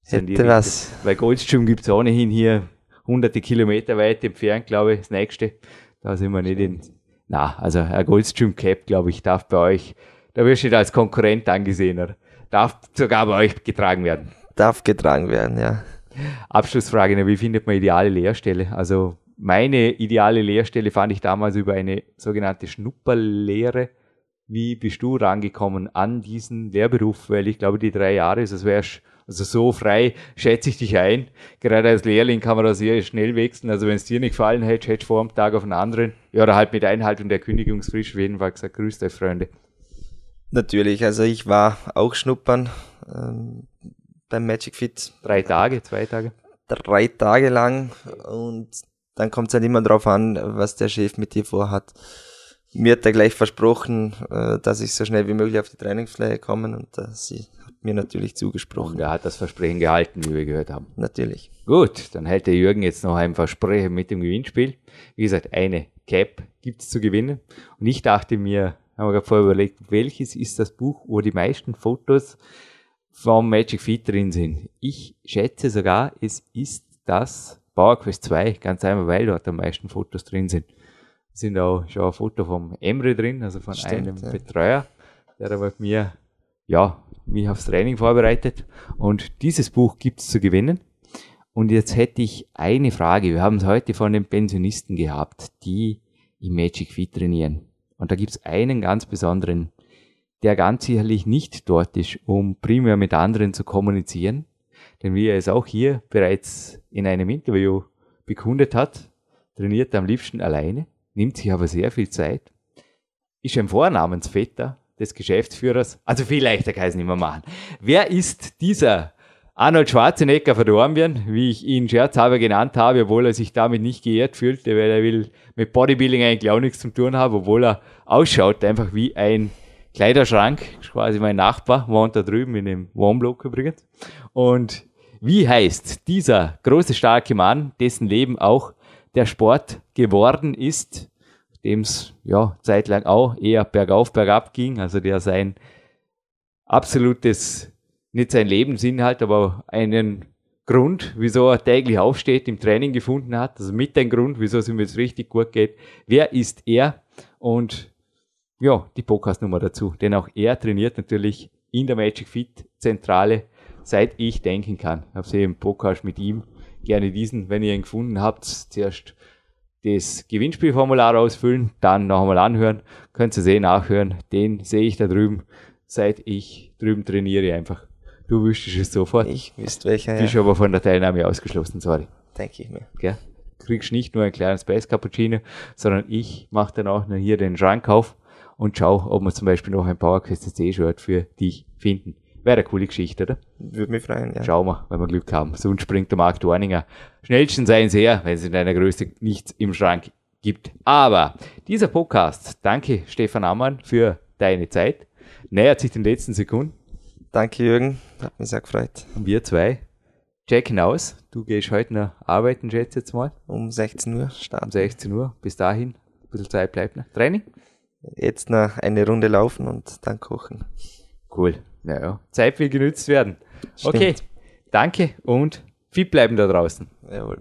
[0.04, 0.92] Hätte was.
[1.02, 2.68] Weil Goldstream gibt es ohnehin hier
[3.06, 5.54] hunderte Kilometer weit entfernt, glaube ich, das nächste.
[6.00, 6.80] Da sind wir nicht in,
[7.28, 9.94] na, also ein Goldstream Cap, glaube ich, darf bei euch,
[10.34, 12.16] da wirst du nicht als Konkurrent angesehen, oder?
[12.54, 14.30] Darf sogar bei euch getragen werden.
[14.54, 15.82] Darf getragen werden, ja.
[16.48, 18.68] Abschlussfrage, wie findet man ideale Lehrstelle?
[18.70, 23.90] Also meine ideale Lehrstelle fand ich damals über eine sogenannte Schnupperlehre.
[24.46, 27.28] Wie bist du rangekommen an diesen Lehrberuf?
[27.28, 31.26] Weil ich glaube, die drei Jahre, das wärst also so frei schätze ich dich ein.
[31.58, 33.70] Gerade als Lehrling kann man da sehr schnell wechseln.
[33.70, 36.12] Also wenn es dir nicht gefallen hätte, hättest du vor dem Tag auf einen anderen.
[36.30, 39.48] Ja, oder halt mit Einhaltung der Kündigungsfrist auf jeden Fall gesagt, grüß dich, Freunde.
[40.54, 42.70] Natürlich, also ich war auch schnuppern
[43.12, 43.66] ähm,
[44.28, 45.12] beim Magic Fit.
[45.24, 46.30] Drei Tage, zwei Tage?
[46.68, 47.90] Drei Tage lang
[48.28, 48.68] und
[49.16, 51.92] dann kommt es halt immer drauf an, was der Chef mit dir vorhat.
[52.72, 56.38] Mir hat er gleich versprochen, äh, dass ich so schnell wie möglich auf die Trainingsfläche
[56.38, 57.46] komme und dass sie
[57.82, 58.94] mir natürlich zugesprochen.
[58.94, 60.86] Und er hat das Versprechen gehalten, wie wir gehört haben.
[60.94, 61.50] Natürlich.
[61.66, 64.74] Gut, dann hält der Jürgen jetzt noch ein Versprechen mit dem Gewinnspiel.
[65.16, 67.40] Wie gesagt, eine Cap gibt es zu gewinnen.
[67.80, 71.32] Und ich dachte mir, haben wir gerade vorher überlegt, welches ist das Buch, wo die
[71.32, 72.38] meisten Fotos
[73.10, 74.68] vom Magic Feet drin sind.
[74.80, 79.88] Ich schätze sogar, es ist das Power Quest 2, ganz einfach, weil dort am meisten
[79.88, 80.66] Fotos drin sind.
[81.32, 84.30] Es sind auch schon ein Foto vom Emre drin, also von Stimmt, einem ja.
[84.30, 84.86] Betreuer,
[85.38, 86.12] der da mit mir
[86.66, 88.64] ja, mich aufs Training vorbereitet.
[88.96, 90.80] Und dieses Buch gibt's zu gewinnen.
[91.52, 93.32] Und jetzt hätte ich eine Frage.
[93.32, 96.00] Wir haben es heute von den Pensionisten gehabt, die
[96.40, 97.62] im Magic Fit trainieren.
[97.96, 99.70] Und da gibt's einen ganz besonderen,
[100.42, 104.44] der ganz sicherlich nicht dort ist, um primär mit anderen zu kommunizieren.
[105.02, 107.82] Denn wie er es auch hier bereits in einem Interview
[108.26, 109.10] bekundet hat,
[109.56, 112.52] trainiert er am liebsten alleine, nimmt sich aber sehr viel Zeit,
[113.42, 116.00] ist ein Vornamensvetter des Geschäftsführers.
[116.04, 117.42] Also viel leichter kann ich es nicht mehr machen.
[117.80, 119.12] Wer ist dieser
[119.56, 124.02] Arnold Schwarzenegger von Dornbirn, wie ich ihn scherzhalber genannt habe, obwohl er sich damit nicht
[124.02, 127.80] geehrt fühlte, weil er will mit Bodybuilding eigentlich auch nichts zu tun haben, obwohl er
[128.04, 129.52] ausschaut einfach wie ein
[129.94, 133.86] Kleiderschrank, quasi mein Nachbar, wohnt da drüben in dem Wohnblock übrigens.
[134.32, 134.86] Und
[135.20, 138.72] wie heißt dieser große, starke Mann, dessen Leben auch
[139.14, 141.12] der Sport geworden ist,
[141.62, 145.54] dem es ja zeitlang auch eher bergauf, bergab ging, also der sein
[146.66, 147.70] absolutes,
[148.14, 150.26] nicht sein Lebensinhalt, aber einen
[150.66, 154.68] Grund, wieso er täglich aufsteht, im Training gefunden hat, also mit dem Grund, wieso es
[154.68, 155.76] ihm jetzt richtig gut geht.
[156.06, 157.02] Wer ist er?
[157.38, 157.92] Und
[158.60, 163.42] ja, die Podcast-Nummer dazu, denn auch er trainiert natürlich in der Magic Fit Zentrale,
[163.82, 165.04] seit ich denken kann.
[165.10, 166.44] Ich habe sie im Podcast mit ihm
[166.84, 169.16] gerne diesen, wenn ihr ihn gefunden habt, zuerst
[169.82, 174.14] das Gewinnspielformular ausfüllen, dann noch einmal anhören, könnt ihr sehen, nachhören.
[174.32, 175.42] Den sehe ich da drüben,
[175.84, 177.86] seit ich drüben trainiere einfach.
[178.26, 179.28] Du wüsstest es sofort.
[179.28, 180.22] Ich wüsste welcher, ja.
[180.22, 182.06] Bist aber von der Teilnahme ausgeschlossen, sorry.
[182.38, 182.86] Denke ich mir.
[182.98, 183.18] Gell?
[183.58, 185.38] Kriegst nicht nur ein kleines Space Cappuccino,
[185.76, 188.16] sondern ich mache dann auch noch hier den Schrank auf
[188.56, 192.16] und schau, ob wir zum Beispiel noch ein PowerQuest C-Shirt für dich finden.
[192.42, 193.38] Wäre eine coole Geschichte, oder?
[193.58, 194.44] Würde mich freuen, ja.
[194.44, 195.54] Schauen wir, wenn wir Glück haben.
[195.54, 196.84] Sonst springt der Marc Dorninger.
[197.22, 200.10] Schnellsten seien sie her, wenn es in deiner Größe nichts im Schrank
[200.42, 200.70] gibt.
[200.84, 201.36] Aber
[201.68, 205.06] dieser Podcast, danke Stefan Ammann für deine Zeit,
[205.48, 206.74] nähert sich den letzten Sekunden.
[207.34, 209.06] Danke Jürgen, hat mich sehr gefreut.
[209.16, 209.80] Und wir zwei
[210.46, 211.16] checken aus.
[211.32, 213.32] Du gehst heute noch arbeiten, schätze jetzt mal.
[213.48, 214.66] Um 16 Uhr starten.
[214.66, 215.34] Um 16 Uhr.
[215.42, 217.08] Bis dahin, ein bisschen Zeit bleibt noch.
[217.12, 217.42] Training?
[218.14, 220.64] Jetzt noch eine Runde laufen und dann kochen.
[221.36, 221.56] Cool.
[221.82, 223.36] Naja, Zeit will genützt werden.
[223.74, 223.94] Stimmt.
[223.96, 224.14] Okay,
[224.70, 226.86] danke und fit bleiben da draußen.
[227.10, 227.40] Jawohl.